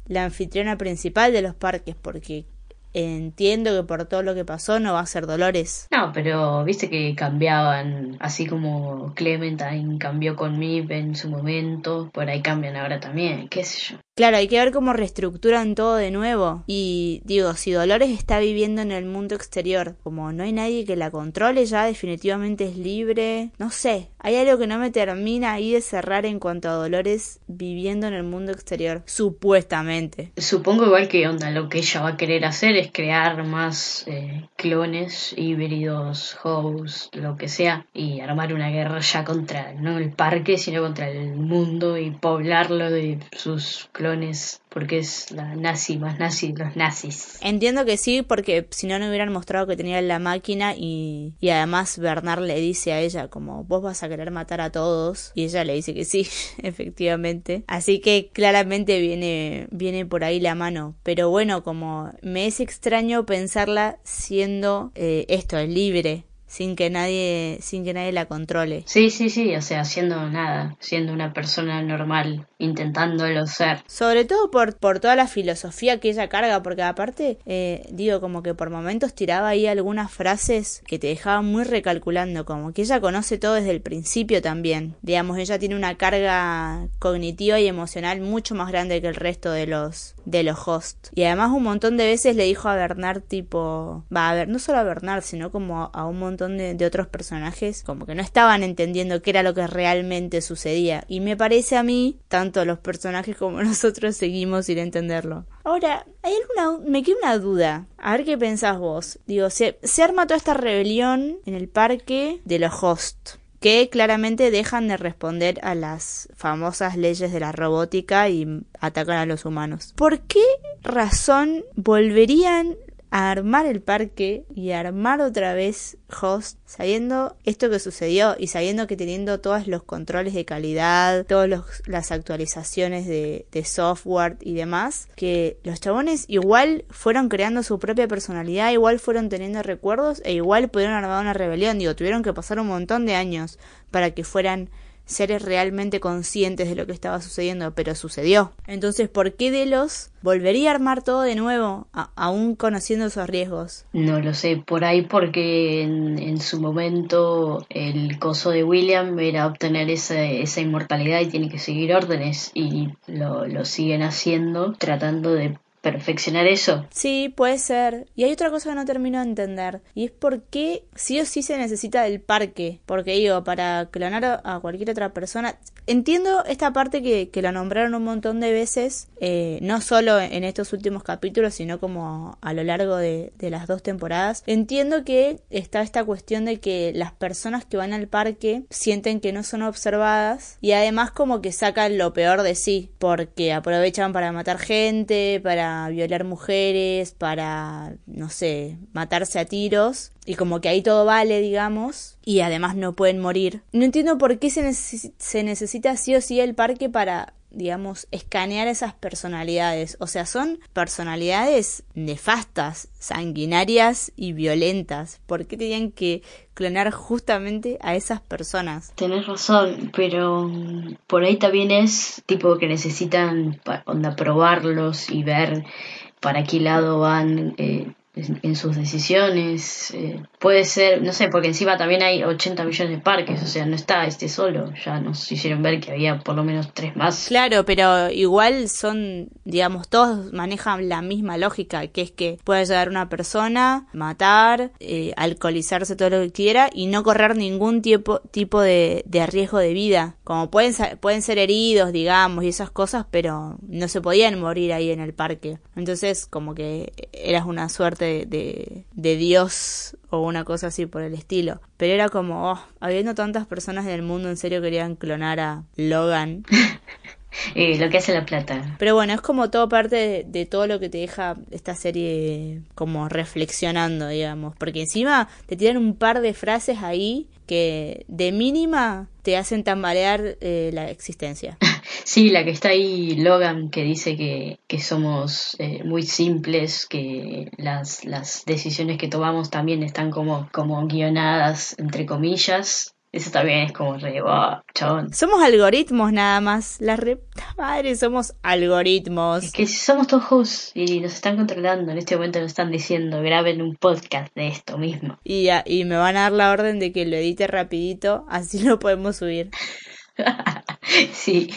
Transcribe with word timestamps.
la 0.07 0.25
anfitriona 0.25 0.77
principal 0.79 1.33
de 1.33 1.43
los 1.43 1.55
parques, 1.55 1.95
porque 1.95 2.47
entiendo 2.93 3.75
que 3.75 3.87
por 3.87 4.07
todo 4.07 4.23
lo 4.23 4.35
que 4.35 4.45
pasó 4.45 4.81
no 4.81 4.95
va 4.95 5.01
a 5.01 5.07
ser 5.07 5.27
Dolores. 5.27 5.87
No, 5.91 6.13
pero 6.13 6.65
viste 6.65 6.89
que 6.89 7.15
cambiaban, 7.15 8.17
así 8.21 8.47
como 8.47 9.13
Clementine 9.15 9.99
cambió 9.99 10.35
con 10.37 10.59
Mip 10.59 10.91
en 10.91 11.15
su 11.15 11.29
momento, 11.29 12.11
por 12.13 12.29
ahí 12.31 12.41
cambian 12.41 12.77
ahora 12.77 12.99
también, 13.01 13.49
qué 13.49 13.65
sé 13.65 13.93
yo. 13.93 14.06
Claro, 14.17 14.39
hay 14.39 14.49
que 14.49 14.59
ver 14.59 14.73
cómo 14.73 14.95
reestructuran 14.95 15.75
todo 15.75 15.97
de 15.97 16.11
nuevo. 16.11 16.65
Y 16.67 17.21
digo, 17.27 17.53
si 17.53 17.73
Dolores 17.73 18.09
está 18.09 18.39
viviendo 18.39 18.81
en 18.81 18.91
el 18.91 19.05
mundo 19.05 19.35
exterior, 19.35 19.95
como 20.03 20.33
no 20.33 20.43
hay 20.43 20.55
nadie 20.55 20.87
que 20.87 20.97
la 20.97 21.11
controle, 21.11 21.67
ya 21.67 21.85
definitivamente 21.85 22.65
es 22.65 22.79
libre. 22.79 23.51
No 23.59 23.71
sé, 23.71 24.09
hay 24.19 24.37
algo 24.37 24.57
que 24.57 24.67
no 24.67 24.79
me 24.79 24.91
termina 24.91 25.53
ahí 25.53 25.73
de 25.75 25.83
cerrar 25.83 26.25
en 26.25 26.39
cuanto 26.39 26.71
a 26.71 26.77
Dolores 26.77 27.41
viviendo 27.47 28.07
en 28.07 28.15
el 28.15 28.23
mundo 28.23 28.53
exterior, 28.53 29.03
supuestamente. 29.05 30.33
Supongo 30.39 30.87
igual 30.87 31.09
que 31.09 31.29
onda, 31.29 31.51
lo 31.51 31.69
que 31.69 31.81
ella 31.81 32.01
va 32.01 32.09
a 32.09 32.17
querer 32.17 32.47
hacer 32.47 32.75
es 32.77 32.91
crear 32.91 33.47
más 33.47 34.05
eh, 34.07 34.49
clones, 34.57 35.35
híbridos, 35.37 36.39
hosts, 36.43 37.11
lo 37.13 37.37
que 37.37 37.49
sea, 37.49 37.85
y 37.93 38.21
armar 38.21 38.55
una 38.55 38.71
guerra 38.71 39.01
ya 39.01 39.25
contra 39.25 39.75
no 39.75 39.99
el 39.99 40.11
parque, 40.11 40.57
sino 40.57 40.81
contra 40.81 41.11
el 41.11 41.37
mundo 41.37 41.99
y 41.99 42.13
poblarlo 42.13 42.91
de 42.91 43.19
sus 43.33 43.91
clones 43.93 44.06
porque 44.69 44.99
es 44.99 45.31
la 45.31 45.57
nazi 45.57 45.97
más 45.97 46.19
nazi 46.19 46.53
de 46.53 46.65
los 46.65 46.77
nazis. 46.77 47.39
Entiendo 47.41 47.85
que 47.85 47.97
sí, 47.97 48.23
porque 48.23 48.67
si 48.71 48.87
no, 48.87 48.99
no 48.99 49.09
hubieran 49.09 49.33
mostrado 49.33 49.67
que 49.67 49.77
tenía 49.77 50.01
la 50.03 50.19
máquina 50.19 50.75
y, 50.77 51.35
y 51.41 51.49
además 51.49 51.99
Bernard 51.99 52.43
le 52.43 52.61
dice 52.61 52.93
a 52.93 53.01
ella 53.01 53.29
como 53.29 53.65
vos 53.65 53.83
vas 53.83 54.03
a 54.03 54.09
querer 54.09 54.31
matar 54.31 54.61
a 54.61 54.71
todos 54.71 55.33
y 55.35 55.45
ella 55.45 55.65
le 55.65 55.75
dice 55.75 55.95
que 55.95 56.05
sí, 56.05 56.29
efectivamente. 56.63 57.65
Así 57.67 58.01
que 58.01 58.31
claramente 58.33 59.01
viene, 59.01 59.69
viene 59.71 60.05
por 60.05 60.25
ahí 60.25 60.41
la 60.41 60.55
mano. 60.55 60.95
Pero 61.03 61.31
bueno, 61.31 61.63
como 61.63 62.13
me 62.23 62.47
es 62.47 62.61
extraño 62.61 63.25
pensarla 63.25 63.99
siendo 64.05 64.93
eh, 64.95 65.25
esto, 65.29 65.59
libre 65.65 66.27
sin 66.47 66.77
que 66.77 66.91
nadie 66.91 67.59
sin 67.61 67.85
que 67.85 67.95
nadie 67.95 68.13
la 68.13 68.27
controle. 68.27 68.85
Sí, 68.87 69.11
sí, 69.11 69.31
sí, 69.31 69.55
o 69.55 69.63
sea, 69.63 69.85
siendo 69.85 70.29
nada, 70.29 70.77
siendo 70.81 71.13
una 71.13 71.33
persona 71.33 71.83
normal, 71.83 72.47
intentándolo 72.59 73.47
ser. 73.47 73.83
Sobre 73.87 74.25
todo 74.25 74.51
por, 74.51 74.77
por 74.77 75.01
toda 75.01 75.17
la 75.17 75.27
filosofía 75.27 75.99
que 76.01 76.11
ella 76.11 76.29
carga, 76.29 76.63
porque 76.63 76.83
aparte, 76.83 77.39
eh, 77.47 77.87
digo, 77.91 78.21
como 78.21 78.43
que 78.43 78.55
por 78.55 78.71
momentos 78.71 79.15
tiraba 79.15 79.49
ahí 79.49 79.67
algunas 79.67 80.13
frases 80.13 80.83
que 80.87 80.99
te 80.99 81.09
dejaban 81.09 81.47
muy 81.47 81.65
recalculando, 81.65 82.45
como 82.45 82.73
que 82.73 82.83
ella 82.83 83.01
conoce 83.01 83.39
todo 83.39 83.55
desde 83.55 83.71
el 83.71 83.81
principio 83.81 84.41
también. 84.41 84.95
Digamos, 85.03 85.39
ella 85.39 85.59
tiene 85.59 85.77
una 85.77 85.97
carga 85.97 86.89
cognitiva 86.99 87.59
y 87.61 87.67
emocional 87.67 88.21
mucho 88.21 88.55
más 88.55 88.69
grande 88.69 89.01
que 89.01 89.09
el 89.09 89.15
resto 89.15 89.51
de 89.51 89.67
los 89.67 90.15
de 90.25 90.43
los 90.43 90.67
hosts. 90.67 91.11
Y 91.15 91.23
además 91.25 91.51
un 91.53 91.63
montón 91.63 91.97
de 91.97 92.07
veces 92.07 92.37
le 92.37 92.45
dijo 92.45 92.69
a 92.69 92.75
Bernard 92.75 93.23
tipo, 93.23 94.05
va 94.15 94.31
a 94.31 94.35
ver, 94.35 94.49
no 94.49 94.59
solo 94.59 94.79
a 94.79 94.83
Bernard, 94.83 95.23
sino 95.23 95.51
como 95.51 95.91
a 95.93 96.07
un 96.07 96.19
montón 96.19 96.36
de, 96.37 96.87
otros 96.87 97.09
personajes 97.09 97.83
como 97.83 98.07
que 98.07 98.15
no 98.15 98.23
estaban 98.23 98.63
entendiendo 98.63 99.23
qué 99.23 99.31
era 99.31 99.43
lo 99.43 99.55
que 99.55 99.67
realmente 99.67 100.41
sucedía. 100.41 101.05
Y 101.09 101.21
me 101.21 101.37
parece 101.37 101.77
a 101.77 101.83
mí, 101.83 102.19
tanto 102.29 102.65
los 102.65 102.79
personajes 102.79 103.37
como 103.37 103.63
nosotros 103.65 104.17
seguimos 104.17 104.67
sin 104.67 104.79
entenderlo. 104.79 105.47
Ahora, 105.65 106.07
hay 106.23 106.35
alguna, 106.35 106.85
me 106.89 107.03
queda 107.03 107.17
una 107.23 107.39
duda. 107.39 107.87
A 107.99 108.13
ver 108.13 108.25
qué 108.25 108.39
pensás 108.39 108.79
vos. 108.79 109.19
Digo, 109.27 109.51
se, 109.51 109.79
se 109.83 110.03
arma 110.03 110.27
toda 110.27 110.37
esta 110.37 110.55
rebelión 110.55 111.39
en 111.47 111.55
el 111.55 111.69
parque 111.69 112.41
de 112.45 112.59
los 112.59 112.73
hosts 112.83 113.39
que 113.61 113.89
claramente 113.89 114.51
dejan 114.51 114.87
de 114.89 114.97
responder 114.97 115.59
a 115.63 115.75
las 115.75 116.29
famosas 116.37 116.97
leyes 116.97 117.33
de 117.33 117.41
la 117.41 117.53
robótica 117.53 118.29
y 118.29 118.63
atacan 118.81 119.17
a 119.17 119.27
los 119.27 119.45
humanos. 119.45 119.93
¿Por 119.97 120.21
qué 120.21 120.45
razón 120.83 121.65
volverían 121.75 122.77
armar 123.11 123.67
el 123.67 123.81
parque 123.81 124.45
y 124.55 124.73
armar 124.73 125.21
otra 125.21 125.55
vez 125.55 125.97
Host, 126.21 126.59
sabiendo 126.67 127.37
esto 127.45 127.71
que 127.71 127.79
sucedió 127.79 128.37
y 128.39 128.49
sabiendo 128.49 128.87
que 128.87 128.97
teniendo 128.97 129.41
todos 129.41 129.67
los 129.67 129.83
controles 129.83 130.35
de 130.35 130.45
calidad, 130.45 131.25
todas 131.27 131.49
las 131.87 132.13
actualizaciones 132.13 133.07
de, 133.07 133.47
de, 133.51 133.65
software 133.65 134.37
y 134.41 134.55
demás, 134.55 135.09
que 135.17 135.59
los 135.65 135.81
chabones 135.81 136.25
igual 136.29 136.85
fueron 136.91 137.29
creando 137.29 137.63
su 137.63 137.79
propia 137.79 138.09
personalidad, 138.09 138.73
igual 138.73 138.99
fueron 138.99 139.29
teniendo 139.29 139.63
recuerdos 139.63 140.21
e 140.25 140.35
igual 140.35 140.69
pudieron 140.69 140.95
armar 140.97 141.23
una 141.23 141.33
rebelión. 141.33 141.79
Digo, 141.79 141.97
tuvieron 141.97 142.23
que 142.23 142.33
pasar 142.33 142.61
un 142.61 142.69
montón 142.69 143.07
de 143.07 143.15
años 143.15 143.59
para 143.91 144.11
que 144.13 144.25
fueran 144.25 144.71
seres 145.07 145.43
realmente 145.43 146.01
conscientes 146.01 146.69
de 146.69 146.75
lo 146.75 146.87
que 146.87 146.93
estaba 146.93 147.21
sucediendo, 147.21 147.73
pero 147.75 147.95
sucedió. 147.95 148.53
Entonces, 148.67 149.09
¿por 149.09 149.35
qué 149.35 149.51
Delos 149.51 150.11
volvería 150.21 150.71
a 150.71 150.75
armar 150.75 151.03
todo 151.03 151.23
de 151.23 151.37
nuevo, 151.37 151.87
aún 152.17 152.57
conociendo 152.57 153.07
esos 153.07 153.29
riesgos? 153.29 153.87
No 153.93 154.21
lo 154.21 154.35
sé, 154.35 154.57
por 154.57 154.85
ahí 154.85 155.03
porque 155.03 155.83
en, 155.83 156.41
su 156.41 156.61
momento 156.61 157.67
el 157.71 158.19
coso 158.19 158.51
de 158.51 158.63
William 158.63 159.19
era 159.19 159.47
obtener 159.47 159.89
esa, 159.91 160.61
inmortalidad 160.61 161.21
y 161.21 161.27
tiene 161.27 161.49
que 161.49 161.59
seguir 161.59 161.95
órdenes 161.95 162.51
y 162.53 162.91
lo, 163.07 163.47
lo 163.47 163.65
siguen 163.65 164.03
haciendo 164.03 164.73
tratando 164.75 165.33
de 165.33 165.57
perfeccionar 165.93 166.49
eso. 166.49 166.85
Sí, 166.91 167.33
puede 167.37 167.59
ser. 167.59 168.09
Y 168.17 168.25
hay 168.25 168.33
otra 168.33 168.51
cosa 168.51 168.71
que 168.71 168.75
no 168.75 168.85
termino 168.85 169.19
de 169.19 169.29
entender. 169.29 169.83
Y 169.95 170.07
es 170.07 170.11
por 170.11 170.43
qué 170.43 170.83
sí 170.97 171.21
o 171.21 171.25
sí 171.25 171.45
se 171.45 171.57
necesita 171.57 172.03
del 172.03 172.21
parque. 172.21 172.81
Porque 172.87 173.13
digo, 173.13 173.45
para 173.45 173.87
clonar 173.93 174.43
a 174.43 174.59
cualquier 174.59 174.91
otra 174.91 175.13
persona. 175.13 175.57
Entiendo 175.87 176.45
esta 176.47 176.73
parte 176.73 177.05
que, 177.05 177.29
que 177.29 177.41
la 177.41 177.53
nombraron 177.53 177.95
un 177.95 178.03
montón 178.03 178.41
de 178.41 178.51
veces. 178.51 179.07
Eh, 179.21 179.61
no 179.63 179.81
solo 179.81 180.19
en 180.19 180.43
estos 180.43 180.73
últimos 180.73 181.05
capítulos, 181.05 181.55
sino 181.55 181.79
como 181.79 182.37
a 182.41 182.53
lo 182.53 182.65
largo 182.65 182.97
de, 182.97 183.33
de 183.39 183.51
las 183.51 183.69
dos 183.69 183.85
temporadas. 183.85 184.43
Entiendo 184.49 185.05
que 185.05 185.41
está 185.51 185.83
esta 185.83 186.03
cuestión 186.03 186.47
de 186.47 186.59
que 186.59 186.91
las 186.97 187.13
personas 187.13 187.65
que 187.65 187.77
van 187.77 187.93
al 187.93 188.09
parque 188.09 188.65
sienten 188.71 189.21
que 189.21 189.33
no 189.33 189.45
son 189.45 189.63
observadas. 189.63 190.59
Y 190.61 190.73
además 190.73 191.13
como 191.13 191.41
que 191.41 191.53
sacan 191.53 191.97
lo 191.97 192.13
peor 192.13 192.43
de 192.43 192.57
sí. 192.57 192.91
Porque 192.99 193.53
aprovechan 193.53 194.13
para 194.13 194.33
matar 194.33 194.59
gente, 194.59 195.41
para 195.45 195.76
violar 195.91 196.25
mujeres, 196.25 197.13
para, 197.13 197.97
no 198.07 198.29
sé, 198.29 198.79
matarse 198.93 199.39
a 199.39 199.45
tiros, 199.45 200.13
y 200.25 200.35
como 200.35 200.61
que 200.61 200.69
ahí 200.69 200.83
todo 200.83 201.05
vale, 201.05 201.41
digamos, 201.41 202.19
y 202.25 202.41
además 202.41 202.77
no 202.77 202.95
pueden 202.95 203.21
morir. 203.21 203.63
No 203.73 203.85
entiendo 203.85 204.19
por 204.19 204.39
qué 204.39 204.51
se, 204.51 204.73
se 204.73 205.43
necesita 205.43 205.97
sí 205.97 206.15
o 206.15 206.21
sí 206.21 206.41
el 206.41 206.55
parque 206.55 206.89
para 206.89 207.35
digamos, 207.57 208.07
escanear 208.11 208.69
esas 208.69 208.93
personalidades. 208.95 209.97
O 209.99 210.07
sea, 210.07 210.27
son 210.27 210.59
personalidades 210.73 211.85
nefastas, 211.95 212.89
sanguinarias 212.99 214.13
y 214.15 214.33
violentas. 214.35 215.21
¿Por 215.27 215.47
qué 215.47 215.57
tenían 215.57 215.91
que 215.91 216.23
clonar 216.55 216.91
justamente 216.91 217.79
a 217.81 217.97
esas 217.97 218.21
personas? 218.21 218.93
Tenés 218.95 219.27
razón, 219.27 219.91
pero 219.97 220.51
por 221.07 221.25
ahí 221.25 221.37
también 221.37 221.71
es 221.71 222.23
tipo 222.27 222.59
que 222.59 222.69
necesitan 222.69 223.61
probarlos 224.17 225.11
y 225.11 225.23
ver 225.23 225.65
para 226.21 226.45
qué 226.45 226.61
lado 226.61 227.01
van. 227.01 227.55
Eh, 227.57 227.93
en 228.17 228.57
sus 228.57 228.77
decisiones. 228.77 229.91
Eh, 229.93 230.23
puede 230.39 230.65
ser, 230.65 231.03
no 231.03 231.13
sé, 231.13 231.29
porque 231.29 231.49
encima 231.49 231.77
también 231.77 232.03
hay 232.03 232.25
80 232.25 232.65
millones 232.65 232.97
de 232.97 233.03
parques, 233.03 233.43
o 233.43 233.47
sea, 233.47 233.67
no 233.67 233.77
está 233.77 234.07
este 234.07 234.29
solo. 234.29 234.73
Ya 234.85 235.01
nos 235.01 235.31
hicieron 235.31 235.63
ver 235.63 235.81
que 235.81 235.93
había 235.93 236.19
por 236.21 236.35
lo 236.35 236.43
menos 236.43 236.73
tres 236.73 236.97
más. 236.97 237.27
Claro, 237.29 237.65
pero 237.65 238.11
igual 238.11 238.69
son, 238.69 239.29
digamos, 239.45 239.89
todos 239.89 240.33
manejan 240.33 240.89
la 240.89 241.03
misma 241.03 241.37
lógica, 241.37 241.87
que 241.89 242.03
es 242.03 242.11
que 242.11 242.39
puede 242.43 242.65
llegar 242.65 242.89
una 242.89 243.09
persona, 243.09 243.87
matar, 243.93 244.73
eh, 244.81 245.13
alcoholizarse 245.17 245.95
todo 245.95 246.11
lo 246.11 246.21
que 246.21 246.33
quiera 246.33 246.71
y 246.73 246.87
no 246.87 247.03
correr 247.03 247.37
ningún 247.37 247.83
tipo, 247.83 248.21
tipo 248.31 248.61
de, 248.63 249.03
de 249.07 249.27
riesgo 249.27 249.59
de 249.59 249.75
vida. 249.75 250.17
Como 250.25 250.51
pueden, 250.51 250.75
pueden 251.01 251.21
ser 251.21 251.39
heridos, 251.39 251.93
digamos, 251.93 252.45
y 252.45 252.49
esas 252.49 252.71
cosas, 252.71 253.05
pero 253.11 253.59
no 253.69 253.89
se 253.89 254.01
podían 254.01 254.41
morir 254.41 254.73
ahí 254.73 254.91
en 254.91 255.01
el 255.01 255.13
parque. 255.13 255.59
Entonces, 255.77 256.27
como 256.27 256.55
que 256.55 256.93
eras 257.13 257.45
una 257.45 257.69
suerte 257.69 258.06
de, 258.07 258.85
de, 258.93 259.17
Dios 259.17 259.97
o 260.11 260.21
una 260.21 260.45
cosa 260.45 260.69
así 260.69 260.87
por 260.87 261.03
el 261.03 261.15
estilo. 261.15 261.61
Pero 261.77 261.93
era 261.93 262.09
como, 262.09 262.53
oh, 262.53 262.61
habiendo 262.81 263.15
tantas 263.15 263.47
personas 263.47 263.85
en 263.87 263.93
el 263.93 264.03
mundo, 264.03 264.29
en 264.29 264.37
serio 264.37 264.63
querían 264.63 264.97
clonar 264.97 265.41
a 265.41 265.65
Logan. 265.77 266.45
Eh, 267.55 267.79
lo 267.79 267.91
que 267.91 267.99
hace 267.99 268.15
la 268.15 268.25
plata. 268.25 268.77
Pero 268.79 268.95
bueno, 268.95 269.13
es 269.13 269.21
como 269.21 269.51
todo 269.51 269.69
parte 269.69 270.25
de, 270.27 270.47
todo 270.47 270.67
lo 270.67 270.81
que 270.81 270.89
te 270.89 270.99
deja 270.99 271.37
esta 271.51 271.75
serie 271.75 272.63
como 272.75 273.09
reflexionando, 273.09 274.09
digamos. 274.09 274.55
Porque 274.57 274.81
encima 274.81 275.29
te 275.47 275.57
tiran 275.57 275.77
un 275.77 275.95
par 275.95 276.21
de 276.21 276.35
frases 276.35 276.79
ahí 276.83 277.29
que 277.47 278.05
de 278.09 278.33
mínima 278.33 279.09
te 279.23 279.37
hacen 279.37 279.65
tambalear 279.65 280.37
eh, 280.41 280.71
la 280.73 280.91
existencia. 280.91 281.59
Sí, 282.05 282.31
la 282.31 282.45
que 282.45 282.51
está 282.51 282.69
ahí, 282.69 283.17
Logan, 283.17 283.69
que 283.69 283.83
dice 283.83 284.17
que, 284.17 284.61
que 284.69 284.79
somos 284.79 285.57
eh, 285.59 285.83
muy 285.85 286.03
simples, 286.03 286.87
que 286.87 287.51
las, 287.57 288.05
las 288.05 288.45
decisiones 288.45 288.99
que 288.99 289.09
tomamos 289.09 289.51
también 289.51 289.83
están 289.83 290.13
como, 290.13 290.49
como 290.53 290.87
guionadas, 290.87 291.77
entre 291.79 292.07
comillas, 292.07 292.96
eso 293.17 293.31
también 293.31 293.61
es 293.61 293.73
como 293.73 293.97
re, 293.97 294.23
chabón. 294.75 295.13
Somos 295.15 295.43
algoritmos 295.43 296.13
nada 296.13 296.41
más. 296.41 296.77
La 296.81 296.97
re 296.97 297.19
madre, 297.57 297.97
somos 297.97 298.35
algoritmos. 298.43 299.45
Es 299.45 299.53
que 299.53 299.67
somos 299.67 300.07
todos 300.07 300.25
hosts 300.31 300.73
y 300.75 301.01
nos 301.01 301.15
están 301.15 301.37
controlando. 301.37 301.93
En 301.93 301.99
este 301.99 302.17
momento 302.17 302.41
nos 302.41 302.49
están 302.49 302.71
diciendo, 302.71 303.23
graben 303.23 303.63
un 303.63 303.75
podcast 303.77 304.35
de 304.35 304.49
esto 304.49 304.77
mismo. 304.77 305.19
Y, 305.25 305.49
y 305.65 305.85
me 305.85 305.97
van 305.97 306.17
a 306.17 306.23
dar 306.23 306.33
la 306.33 306.51
orden 306.51 306.79
de 306.79 306.93
que 306.93 307.07
lo 307.07 307.17
edite 307.17 307.47
rapidito, 307.47 308.27
así 308.29 308.59
lo 308.65 308.79
podemos 308.79 309.17
subir. 309.17 309.51
sí, 311.13 311.51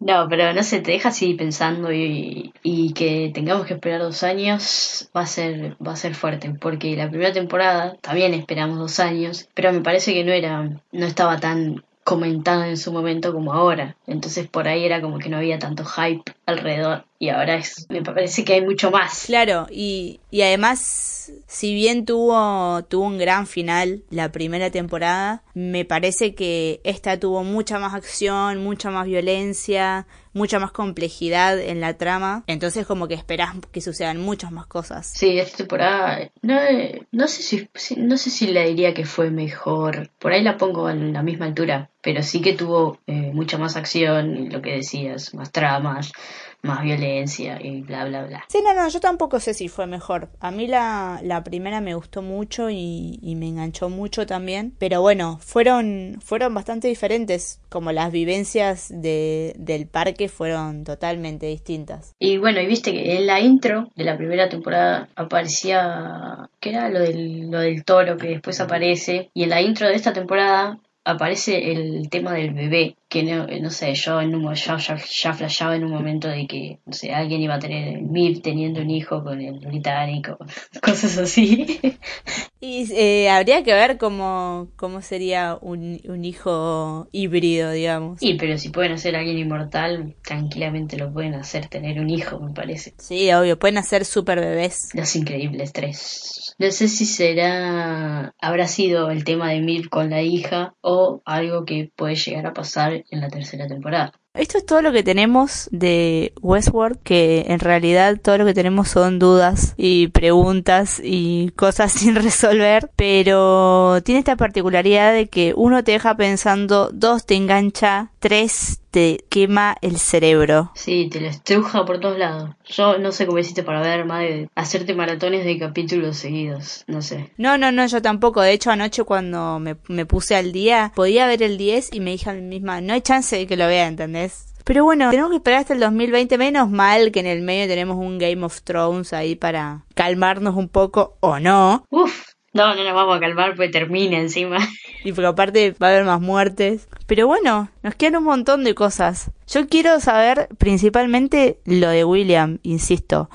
no, 0.00 0.26
pero 0.28 0.52
no 0.52 0.62
sé, 0.62 0.80
te 0.80 0.92
deja 0.92 1.10
así 1.10 1.34
pensando 1.34 1.92
y, 1.92 2.52
y, 2.62 2.92
que 2.92 3.30
tengamos 3.34 3.66
que 3.66 3.74
esperar 3.74 4.00
dos 4.00 4.22
años 4.22 5.10
va 5.16 5.22
a 5.22 5.26
ser 5.26 5.76
va 5.84 5.92
a 5.92 5.96
ser 5.96 6.14
fuerte 6.14 6.50
porque 6.60 6.96
la 6.96 7.10
primera 7.10 7.32
temporada 7.32 7.96
también 8.00 8.34
esperamos 8.34 8.78
dos 8.78 9.00
años, 9.00 9.48
pero 9.54 9.72
me 9.72 9.80
parece 9.80 10.14
que 10.14 10.24
no 10.24 10.32
era 10.32 10.70
no 10.92 11.06
estaba 11.06 11.38
tan 11.38 11.84
comentada 12.04 12.68
en 12.68 12.78
su 12.78 12.92
momento 12.92 13.34
como 13.34 13.52
ahora, 13.52 13.96
entonces 14.06 14.48
por 14.48 14.68
ahí 14.68 14.84
era 14.84 15.02
como 15.02 15.18
que 15.18 15.28
no 15.28 15.36
había 15.36 15.58
tanto 15.58 15.84
hype 15.84 16.32
alrededor 16.48 17.04
y 17.18 17.28
ahora 17.30 17.56
es, 17.56 17.86
me 17.90 18.02
parece 18.02 18.44
que 18.44 18.54
hay 18.54 18.60
mucho 18.62 18.90
más. 18.90 19.24
Claro, 19.26 19.66
y, 19.70 20.20
y 20.30 20.42
además, 20.42 21.32
si 21.46 21.74
bien 21.74 22.06
tuvo, 22.06 22.82
tuvo 22.84 23.04
un 23.06 23.18
gran 23.18 23.46
final 23.46 24.02
la 24.10 24.30
primera 24.30 24.70
temporada, 24.70 25.42
me 25.54 25.84
parece 25.84 26.34
que 26.34 26.80
esta 26.84 27.18
tuvo 27.18 27.44
mucha 27.44 27.78
más 27.78 27.94
acción, 27.94 28.62
mucha 28.62 28.90
más 28.90 29.06
violencia, 29.06 30.06
mucha 30.32 30.58
más 30.60 30.70
complejidad 30.70 31.58
en 31.58 31.80
la 31.80 31.94
trama, 31.94 32.44
entonces 32.46 32.86
como 32.86 33.08
que 33.08 33.14
esperás 33.14 33.56
que 33.72 33.80
sucedan 33.80 34.18
muchas 34.18 34.52
más 34.52 34.66
cosas. 34.66 35.10
Sí, 35.12 35.38
esta 35.38 35.58
temporada 35.58 36.30
no, 36.42 36.54
no 37.10 37.28
sé 37.28 37.42
si 37.42 37.96
no 37.96 38.16
sé 38.16 38.30
si 38.30 38.46
le 38.46 38.68
diría 38.68 38.94
que 38.94 39.04
fue 39.04 39.30
mejor. 39.30 40.10
Por 40.18 40.32
ahí 40.32 40.42
la 40.42 40.56
pongo 40.56 40.88
en 40.88 41.12
la 41.12 41.22
misma 41.22 41.46
altura, 41.46 41.90
pero 42.08 42.22
sí 42.22 42.40
que 42.40 42.54
tuvo 42.54 42.96
eh, 43.06 43.32
mucha 43.34 43.58
más 43.58 43.76
acción, 43.76 44.48
lo 44.48 44.62
que 44.62 44.76
decías, 44.76 45.34
más 45.34 45.52
tramas, 45.52 46.10
más 46.62 46.82
violencia 46.82 47.58
y 47.62 47.82
bla, 47.82 48.06
bla, 48.06 48.24
bla. 48.24 48.44
Sí, 48.48 48.60
no, 48.64 48.72
no, 48.72 48.88
yo 48.88 48.98
tampoco 48.98 49.40
sé 49.40 49.52
si 49.52 49.68
fue 49.68 49.86
mejor. 49.86 50.30
A 50.40 50.50
mí 50.50 50.66
la, 50.66 51.20
la 51.22 51.44
primera 51.44 51.82
me 51.82 51.94
gustó 51.94 52.22
mucho 52.22 52.70
y, 52.70 53.18
y, 53.20 53.34
me 53.34 53.48
enganchó 53.48 53.90
mucho 53.90 54.26
también. 54.26 54.72
Pero 54.78 55.02
bueno, 55.02 55.38
fueron, 55.42 56.16
fueron 56.24 56.54
bastante 56.54 56.88
diferentes. 56.88 57.60
Como 57.68 57.92
las 57.92 58.10
vivencias 58.10 58.88
de, 58.88 59.52
del 59.58 59.86
parque 59.86 60.30
fueron 60.30 60.84
totalmente 60.84 61.44
distintas. 61.44 62.14
Y 62.18 62.38
bueno, 62.38 62.62
y 62.62 62.66
viste 62.66 62.90
que 62.90 63.18
en 63.18 63.26
la 63.26 63.38
intro 63.40 63.90
de 63.96 64.04
la 64.04 64.16
primera 64.16 64.48
temporada 64.48 65.10
aparecía. 65.14 66.48
¿Qué 66.58 66.70
era 66.70 66.88
lo 66.88 67.00
del, 67.00 67.50
lo 67.50 67.60
del 67.60 67.84
toro 67.84 68.16
que 68.16 68.28
después 68.28 68.58
aparece? 68.60 69.30
Y 69.34 69.42
en 69.42 69.50
la 69.50 69.60
intro 69.60 69.86
de 69.86 69.94
esta 69.94 70.14
temporada 70.14 70.78
aparece 71.08 71.72
el 71.72 72.10
tema 72.10 72.34
del 72.34 72.52
bebé, 72.52 72.96
que 73.08 73.22
no, 73.22 73.46
no 73.46 73.70
sé, 73.70 73.94
yo 73.94 74.20
en 74.20 74.34
un, 74.34 74.54
ya, 74.54 74.76
ya, 74.76 74.96
ya 74.96 75.32
flashaba 75.32 75.76
en 75.76 75.84
un 75.84 75.90
momento 75.90 76.28
de 76.28 76.46
que, 76.46 76.78
no 76.84 76.92
sé, 76.92 77.12
alguien 77.12 77.40
iba 77.40 77.54
a 77.54 77.58
tener 77.58 78.02
MIP 78.02 78.42
teniendo 78.42 78.82
un 78.82 78.90
hijo 78.90 79.24
con 79.24 79.40
el 79.40 79.58
británico, 79.60 80.36
cosas 80.82 81.16
así. 81.16 81.80
Y 82.60 82.92
eh, 82.92 83.30
habría 83.30 83.62
que 83.62 83.72
ver 83.72 83.98
cómo, 83.98 84.68
cómo 84.76 85.00
sería 85.00 85.56
un, 85.60 86.00
un 86.04 86.24
hijo 86.24 87.08
híbrido, 87.12 87.70
digamos. 87.70 88.18
Sí, 88.18 88.34
pero 88.34 88.58
si 88.58 88.70
pueden 88.70 88.92
hacer 88.92 89.14
a 89.14 89.20
alguien 89.20 89.38
inmortal, 89.38 90.16
tranquilamente 90.22 90.96
lo 90.96 91.12
pueden 91.12 91.34
hacer 91.34 91.68
tener 91.68 92.00
un 92.00 92.10
hijo, 92.10 92.40
me 92.40 92.52
parece. 92.52 92.94
Sí, 92.98 93.32
obvio, 93.32 93.58
pueden 93.58 93.78
hacer 93.78 94.04
super 94.04 94.40
bebés. 94.40 94.88
Los 94.92 95.14
increíbles 95.14 95.72
tres. 95.72 96.56
No 96.58 96.70
sé 96.72 96.88
si 96.88 97.06
será, 97.06 98.34
habrá 98.40 98.66
sido 98.66 99.10
el 99.10 99.22
tema 99.22 99.50
de 99.50 99.60
Mir 99.60 99.88
con 99.88 100.10
la 100.10 100.22
hija 100.22 100.74
o 100.80 101.22
algo 101.24 101.64
que 101.64 101.92
puede 101.94 102.16
llegar 102.16 102.46
a 102.46 102.52
pasar 102.52 102.97
en 103.10 103.20
la 103.20 103.28
tercera 103.28 103.66
temporada. 103.66 104.12
Esto 104.34 104.58
es 104.58 104.66
todo 104.66 104.82
lo 104.82 104.92
que 104.92 105.02
tenemos 105.02 105.68
de 105.72 106.32
Westworld, 106.40 106.98
que 107.02 107.46
en 107.48 107.58
realidad 107.58 108.18
todo 108.22 108.38
lo 108.38 108.44
que 108.44 108.54
tenemos 108.54 108.88
son 108.88 109.18
dudas 109.18 109.74
y 109.76 110.08
preguntas 110.08 111.00
y 111.02 111.50
cosas 111.56 111.92
sin 111.92 112.14
resolver, 112.14 112.90
pero 112.94 114.00
tiene 114.04 114.20
esta 114.20 114.36
particularidad 114.36 115.12
de 115.12 115.26
que 115.26 115.54
uno 115.56 115.82
te 115.82 115.92
deja 115.92 116.16
pensando, 116.16 116.90
dos 116.92 117.26
te 117.26 117.34
engancha, 117.34 118.12
tres 118.20 118.80
te 118.90 119.24
quema 119.28 119.76
el 119.82 119.98
cerebro. 119.98 120.70
Sí, 120.74 121.08
te 121.10 121.20
lo 121.20 121.28
estruja 121.28 121.84
por 121.84 122.00
todos 122.00 122.18
lados. 122.18 122.50
Yo 122.64 122.98
no 122.98 123.12
sé 123.12 123.26
cómo 123.26 123.38
hiciste 123.38 123.62
para 123.62 123.80
ver 123.80 124.04
más 124.04 124.20
de 124.20 124.48
hacerte 124.54 124.94
maratones 124.94 125.44
de 125.44 125.58
capítulos 125.58 126.16
seguidos, 126.16 126.84
no 126.86 127.02
sé. 127.02 127.30
No, 127.36 127.58
no, 127.58 127.72
no, 127.72 127.86
yo 127.86 128.02
tampoco. 128.02 128.40
De 128.42 128.52
hecho, 128.52 128.70
anoche 128.70 129.04
cuando 129.04 129.58
me, 129.58 129.76
me 129.88 130.06
puse 130.06 130.36
al 130.36 130.52
día, 130.52 130.92
podía 130.94 131.26
ver 131.26 131.42
el 131.42 131.58
10 131.58 131.90
y 131.92 132.00
me 132.00 132.12
dije 132.12 132.30
a 132.30 132.34
mí 132.34 132.42
misma, 132.42 132.80
no 132.80 132.92
hay 132.92 133.00
chance 133.00 133.36
de 133.36 133.46
que 133.46 133.56
lo 133.56 133.66
vea, 133.66 133.86
¿entendés? 133.86 134.48
Pero 134.68 134.84
bueno, 134.84 135.08
tenemos 135.08 135.30
que 135.30 135.36
esperar 135.36 135.60
hasta 135.60 135.72
el 135.72 135.80
2020. 135.80 136.36
Menos 136.36 136.68
mal 136.68 137.10
que 137.10 137.20
en 137.20 137.26
el 137.26 137.40
medio 137.40 137.66
tenemos 137.66 137.96
un 137.96 138.18
Game 138.18 138.44
of 138.44 138.60
Thrones 138.64 139.14
ahí 139.14 139.34
para 139.34 139.86
calmarnos 139.94 140.56
un 140.56 140.68
poco 140.68 141.16
o 141.20 141.38
no. 141.38 141.84
Uf, 141.88 142.34
no, 142.52 142.74
no 142.74 142.84
nos 142.84 142.94
vamos 142.94 143.16
a 143.16 143.20
calmar 143.20 143.54
porque 143.54 143.68
termina 143.68 144.18
encima. 144.18 144.58
Y 145.04 145.12
porque 145.12 145.28
aparte 145.28 145.76
va 145.80 145.86
a 145.86 145.90
haber 145.90 146.04
más 146.04 146.20
muertes. 146.20 146.88
Pero 147.06 147.28
bueno, 147.28 147.70
nos 147.84 147.94
quedan 147.94 148.16
un 148.16 148.24
montón 148.24 148.64
de 148.64 148.74
cosas. 148.74 149.30
Yo 149.46 149.68
quiero 149.68 150.00
saber 150.00 150.48
principalmente 150.58 151.60
lo 151.64 151.88
de 151.88 152.04
William, 152.04 152.58
insisto. 152.64 153.30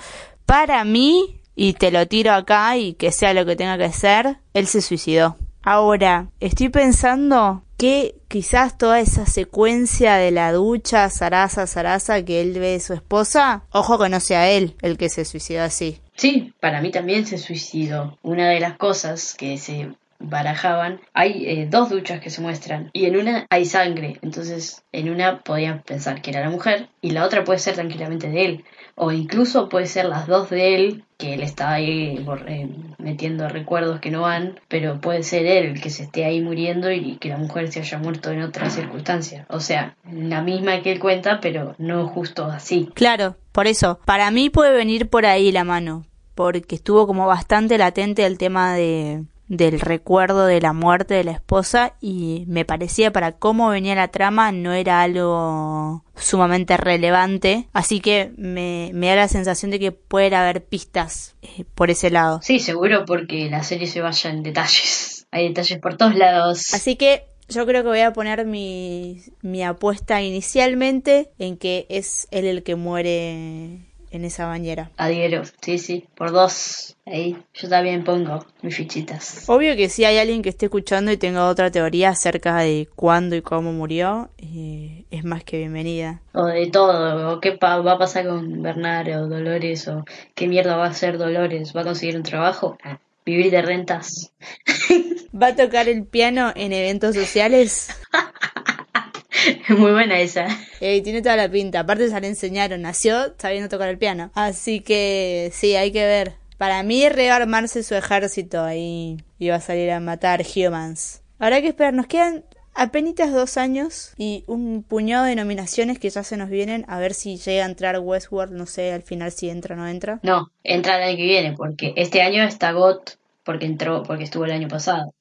Para 0.45 0.83
mí, 0.83 1.41
y 1.55 1.73
te 1.73 1.89
lo 1.89 2.05
tiro 2.05 2.33
acá 2.33 2.75
y 2.77 2.95
que 2.95 3.13
sea 3.13 3.33
lo 3.33 3.45
que 3.45 3.55
tenga 3.55 3.77
que 3.77 3.93
ser, 3.93 4.39
él 4.53 4.67
se 4.67 4.81
suicidó. 4.81 5.37
Ahora, 5.63 6.27
estoy 6.41 6.67
pensando 6.67 7.63
que 7.77 8.15
quizás 8.27 8.77
toda 8.77 8.99
esa 8.99 9.25
secuencia 9.25 10.15
de 10.15 10.31
la 10.31 10.51
ducha, 10.51 11.09
zaraza, 11.09 11.65
zaraza, 11.67 12.23
que 12.25 12.41
él 12.41 12.53
ve 12.59 12.71
de 12.71 12.79
su 12.81 12.93
esposa, 12.93 13.63
ojo 13.71 13.97
que 13.97 14.09
no 14.09 14.19
sea 14.19 14.51
él 14.51 14.75
el 14.81 14.97
que 14.97 15.07
se 15.07 15.23
suicidó 15.23 15.63
así. 15.63 16.01
Sí, 16.15 16.53
para 16.59 16.81
mí 16.81 16.91
también 16.91 17.25
se 17.25 17.37
suicidó. 17.37 18.17
Una 18.21 18.49
de 18.49 18.59
las 18.59 18.77
cosas 18.77 19.35
que 19.35 19.57
se 19.57 19.93
barajaban, 20.19 21.01
hay 21.13 21.45
eh, 21.45 21.67
dos 21.69 21.89
duchas 21.89 22.21
que 22.21 22.29
se 22.29 22.41
muestran 22.41 22.89
y 22.93 23.05
en 23.05 23.17
una 23.17 23.45
hay 23.49 23.65
sangre, 23.65 24.19
entonces 24.21 24.83
en 24.93 25.09
una 25.09 25.41
podían 25.41 25.81
pensar 25.83 26.21
que 26.21 26.31
era 26.31 26.39
la 26.39 26.49
mujer 26.49 26.87
y 27.01 27.11
la 27.11 27.25
otra 27.25 27.43
puede 27.43 27.59
ser 27.59 27.75
tranquilamente 27.75 28.29
de 28.29 28.45
él 28.45 28.65
o 28.95 29.11
incluso 29.11 29.69
puede 29.69 29.87
ser 29.87 30.05
las 30.05 30.27
dos 30.27 30.49
de 30.49 30.75
él 30.75 31.03
que 31.17 31.33
él 31.33 31.41
está 31.41 31.71
ahí 31.71 32.23
eh, 32.47 32.69
metiendo 32.97 33.47
recuerdos 33.47 33.99
que 33.99 34.11
no 34.11 34.21
van, 34.21 34.59
pero 34.67 34.99
puede 34.99 35.23
ser 35.23 35.45
él 35.45 35.65
el 35.67 35.81
que 35.81 35.89
se 35.89 36.03
esté 36.03 36.25
ahí 36.25 36.41
muriendo 36.41 36.91
y 36.91 37.17
que 37.17 37.29
la 37.29 37.37
mujer 37.37 37.71
se 37.71 37.79
haya 37.79 37.97
muerto 37.97 38.31
en 38.31 38.41
otra 38.41 38.69
circunstancia. 38.69 39.45
O 39.49 39.59
sea, 39.59 39.95
la 40.11 40.41
misma 40.41 40.81
que 40.81 40.91
él 40.91 40.99
cuenta, 40.99 41.39
pero 41.39 41.75
no 41.77 42.07
justo 42.07 42.45
así. 42.45 42.89
Claro, 42.93 43.35
por 43.51 43.67
eso, 43.67 43.99
para 44.05 44.31
mí 44.31 44.49
puede 44.49 44.73
venir 44.73 45.09
por 45.09 45.25
ahí 45.25 45.51
la 45.51 45.63
mano, 45.63 46.05
porque 46.35 46.75
estuvo 46.75 47.07
como 47.07 47.25
bastante 47.25 47.77
latente 47.77 48.25
el 48.25 48.37
tema 48.37 48.73
de 48.73 49.23
del 49.57 49.79
recuerdo 49.79 50.45
de 50.45 50.61
la 50.61 50.73
muerte 50.73 51.13
de 51.13 51.23
la 51.23 51.31
esposa 51.31 51.93
y 52.01 52.43
me 52.47 52.65
parecía 52.65 53.11
para 53.11 53.33
cómo 53.33 53.69
venía 53.69 53.93
la 53.95 54.07
trama 54.07 54.51
no 54.51 54.73
era 54.73 55.01
algo 55.01 56.03
sumamente 56.15 56.75
relevante. 56.77 57.67
Así 57.71 57.99
que 57.99 58.31
me, 58.37 58.91
me 58.93 59.07
da 59.09 59.15
la 59.15 59.27
sensación 59.27 59.71
de 59.71 59.79
que 59.79 59.91
puede 59.91 60.35
haber 60.35 60.65
pistas 60.65 61.35
eh, 61.41 61.65
por 61.75 61.91
ese 61.91 62.09
lado. 62.09 62.39
Sí 62.41 62.59
seguro 62.59 63.05
porque 63.05 63.49
la 63.49 63.63
serie 63.63 63.87
se 63.87 64.01
vaya 64.01 64.29
en 64.31 64.43
detalles. 64.43 65.27
Hay 65.31 65.47
detalles 65.47 65.79
por 65.79 65.97
todos 65.97 66.15
lados. 66.15 66.73
Así 66.73 66.95
que 66.95 67.27
yo 67.47 67.65
creo 67.65 67.83
que 67.83 67.89
voy 67.89 67.99
a 67.99 68.13
poner 68.13 68.45
mi, 68.45 69.21
mi 69.41 69.63
apuesta 69.63 70.21
inicialmente 70.21 71.31
en 71.37 71.57
que 71.57 71.85
es 71.89 72.27
él 72.31 72.45
el 72.45 72.63
que 72.63 72.75
muere 72.75 73.92
en 74.13 74.25
esa 74.25 74.45
bañera. 74.45 74.91
Adhiero, 74.95 75.41
sí, 75.61 75.79
sí, 75.79 76.05
por 76.15 76.31
dos. 76.31 76.95
Ahí, 77.05 77.35
yo 77.53 77.67
también 77.67 78.03
pongo 78.03 78.45
mis 78.61 78.77
fichitas. 78.77 79.49
Obvio 79.49 79.75
que 79.75 79.89
si 79.89 80.05
hay 80.05 80.19
alguien 80.19 80.41
que 80.41 80.49
esté 80.49 80.67
escuchando 80.67 81.11
y 81.11 81.17
tenga 81.17 81.47
otra 81.47 81.71
teoría 81.71 82.09
acerca 82.09 82.59
de 82.59 82.87
cuándo 82.95 83.35
y 83.35 83.41
cómo 83.41 83.73
murió, 83.73 84.29
eh, 84.37 85.03
es 85.09 85.25
más 85.25 85.43
que 85.43 85.57
bienvenida. 85.57 86.21
O 86.33 86.45
de 86.45 86.67
todo, 86.67 87.33
o 87.33 87.41
qué 87.41 87.57
va 87.57 87.91
a 87.91 87.97
pasar 87.97 88.27
con 88.27 88.61
Bernardo 88.61 89.27
Dolores, 89.27 89.87
o 89.87 90.05
qué 90.35 90.47
mierda 90.47 90.77
va 90.77 90.85
a 90.85 90.89
hacer 90.89 91.17
Dolores, 91.17 91.75
¿va 91.75 91.81
a 91.81 91.85
conseguir 91.85 92.15
un 92.15 92.23
trabajo? 92.23 92.77
Ah, 92.83 92.99
vivir 93.25 93.51
de 93.51 93.61
rentas. 93.61 94.31
¿Va 95.35 95.47
a 95.47 95.55
tocar 95.55 95.89
el 95.89 96.05
piano 96.05 96.53
en 96.55 96.71
eventos 96.71 97.15
sociales? 97.15 97.89
Muy 99.69 99.91
buena 99.91 100.19
esa. 100.19 100.47
Eh, 100.81 101.01
tiene 101.01 101.21
toda 101.21 101.35
la 101.35 101.49
pinta. 101.49 101.81
Aparte 101.81 102.09
se 102.09 102.21
le 102.21 102.27
enseñaron, 102.27 102.81
nació 102.81 103.33
sabiendo 103.37 103.69
tocar 103.69 103.89
el 103.89 103.97
piano. 103.97 104.31
Así 104.35 104.81
que 104.81 105.49
sí, 105.53 105.75
hay 105.75 105.91
que 105.91 106.05
ver. 106.05 106.33
Para 106.57 106.83
mí 106.83 107.07
rearmarse 107.09 107.83
su 107.83 107.95
ejército 107.95 108.63
ahí 108.63 109.17
iba 109.39 109.55
a 109.55 109.61
salir 109.61 109.91
a 109.91 109.99
matar 109.99 110.43
humans. 110.55 111.21
Habrá 111.39 111.61
que 111.61 111.67
esperar, 111.69 111.93
nos 111.93 112.07
quedan 112.07 112.45
apenas 112.73 113.33
dos 113.33 113.57
años 113.57 114.13
y 114.17 114.43
un 114.47 114.83
puñado 114.83 115.25
de 115.25 115.35
nominaciones 115.35 115.99
que 115.99 116.09
ya 116.09 116.23
se 116.23 116.37
nos 116.37 116.49
vienen 116.49 116.85
a 116.87 116.99
ver 116.99 117.13
si 117.13 117.37
llega 117.37 117.65
a 117.65 117.69
entrar 117.69 117.99
Westworld, 117.99 118.53
no 118.53 118.65
sé 118.65 118.93
al 118.93 119.03
final 119.03 119.31
si 119.31 119.49
entra 119.49 119.75
o 119.75 119.77
no 119.77 119.87
entra. 119.87 120.19
No, 120.23 120.51
entra 120.63 120.97
el 120.97 121.03
año 121.03 121.17
que 121.17 121.23
viene, 121.23 121.53
porque 121.53 121.93
este 121.95 122.21
año 122.21 122.43
está 122.43 122.71
GOT 122.71 123.17
porque 123.43 123.65
entró, 123.65 124.03
porque 124.03 124.23
estuvo 124.23 124.45
el 124.45 124.51
año 124.51 124.67
pasado. 124.67 125.13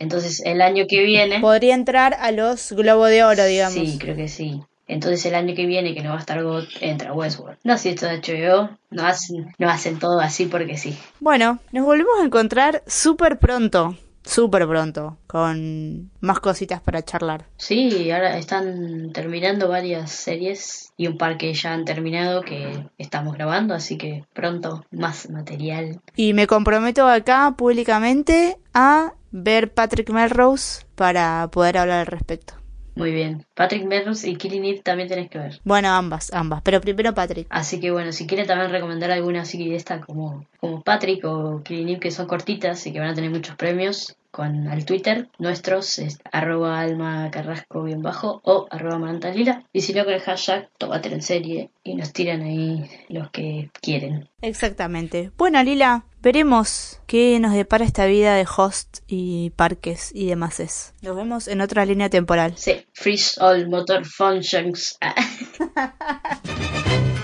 Entonces 0.00 0.42
el 0.44 0.62
año 0.62 0.86
que 0.88 1.02
viene... 1.02 1.40
Podría 1.40 1.74
entrar 1.74 2.14
a 2.14 2.32
los 2.32 2.72
Globo 2.72 3.06
de 3.06 3.24
Oro, 3.24 3.44
digamos. 3.44 3.74
Sí, 3.74 3.98
creo 3.98 4.16
que 4.16 4.28
sí. 4.28 4.62
Entonces 4.88 5.26
el 5.26 5.34
año 5.34 5.54
que 5.54 5.66
viene, 5.66 5.94
que 5.94 6.02
no 6.02 6.10
va 6.10 6.16
a 6.16 6.20
estar 6.20 6.42
GOT, 6.42 6.68
entra 6.80 7.12
Westworld. 7.12 7.58
No, 7.64 7.76
si 7.76 7.88
esto 7.88 8.06
de 8.06 8.20
HBO, 8.20 8.70
no 8.90 9.04
hacen, 9.04 9.52
no 9.58 9.68
hacen 9.68 9.98
todo 9.98 10.20
así 10.20 10.46
porque 10.46 10.76
sí. 10.76 10.96
Bueno, 11.18 11.58
nos 11.72 11.84
volvemos 11.84 12.20
a 12.20 12.24
encontrar 12.24 12.82
súper 12.86 13.38
pronto. 13.38 13.96
Súper 14.26 14.66
pronto, 14.66 15.16
con 15.28 16.10
más 16.20 16.40
cositas 16.40 16.80
para 16.80 17.02
charlar. 17.04 17.46
Sí, 17.56 18.10
ahora 18.10 18.36
están 18.36 19.12
terminando 19.12 19.68
varias 19.68 20.10
series 20.10 20.92
y 20.96 21.06
un 21.06 21.16
par 21.16 21.38
que 21.38 21.54
ya 21.54 21.72
han 21.72 21.84
terminado 21.84 22.42
que 22.42 22.88
estamos 22.98 23.34
grabando, 23.34 23.72
así 23.72 23.96
que 23.96 24.24
pronto 24.34 24.84
más 24.90 25.30
material. 25.30 26.00
Y 26.16 26.34
me 26.34 26.48
comprometo 26.48 27.06
acá 27.06 27.54
públicamente 27.56 28.58
a 28.74 29.14
ver 29.30 29.72
Patrick 29.72 30.10
Melrose 30.10 30.84
para 30.96 31.48
poder 31.52 31.78
hablar 31.78 32.00
al 32.00 32.06
respecto. 32.06 32.54
Muy 32.96 33.12
bien. 33.12 33.44
Patrick 33.54 33.84
Melrose 33.84 34.28
y 34.28 34.36
Killing 34.36 34.64
Eve 34.64 34.80
también 34.82 35.08
tenés 35.08 35.30
que 35.30 35.38
ver. 35.38 35.60
Bueno, 35.64 35.90
ambas, 35.90 36.32
ambas. 36.32 36.62
Pero 36.62 36.80
primero 36.80 37.14
Patrick. 37.14 37.46
Así 37.50 37.78
que 37.78 37.90
bueno, 37.90 38.10
si 38.10 38.26
quieren 38.26 38.46
también 38.46 38.70
recomendar 38.70 39.10
alguna 39.10 39.42
así 39.42 39.68
de 39.68 39.76
esta 39.76 40.00
como, 40.00 40.46
como 40.58 40.82
Patrick 40.82 41.24
o 41.24 41.62
Killing 41.62 41.90
Eve 41.90 42.00
que 42.00 42.10
son 42.10 42.26
cortitas 42.26 42.86
y 42.86 42.92
que 42.92 42.98
van 42.98 43.10
a 43.10 43.14
tener 43.14 43.30
muchos 43.30 43.54
premios, 43.54 44.16
con 44.36 44.68
al 44.68 44.84
Twitter 44.84 45.28
nuestros 45.38 45.98
es 45.98 46.18
arroba 46.30 46.78
alma 46.78 47.30
carrasco 47.30 47.82
bien 47.84 48.02
bajo 48.02 48.42
o 48.44 48.66
arroba 48.70 48.98
marantalila 48.98 49.64
y 49.72 49.80
si 49.80 49.94
no 49.94 50.04
con 50.04 50.12
el 50.12 50.20
hashtag 50.20 50.68
tómate 50.76 51.08
en 51.10 51.22
serie 51.22 51.70
y 51.82 51.94
nos 51.94 52.12
tiran 52.12 52.42
ahí 52.42 52.84
los 53.08 53.30
que 53.30 53.70
quieren. 53.80 54.28
Exactamente. 54.42 55.30
Bueno 55.38 55.62
Lila, 55.62 56.04
veremos 56.26 56.98
qué 57.06 57.38
nos 57.38 57.52
depara 57.52 57.84
esta 57.84 58.04
vida 58.04 58.34
de 58.34 58.44
host 58.44 58.98
y 59.06 59.50
parques 59.50 60.10
y 60.12 60.26
demás. 60.26 60.58
Es. 60.58 60.92
Nos 61.00 61.14
vemos 61.14 61.46
en 61.46 61.60
otra 61.60 61.86
línea 61.86 62.10
temporal. 62.10 62.54
Sí, 62.56 62.84
freeze 62.94 63.40
all 63.40 63.68
motor 63.68 64.04
functions. 64.04 64.98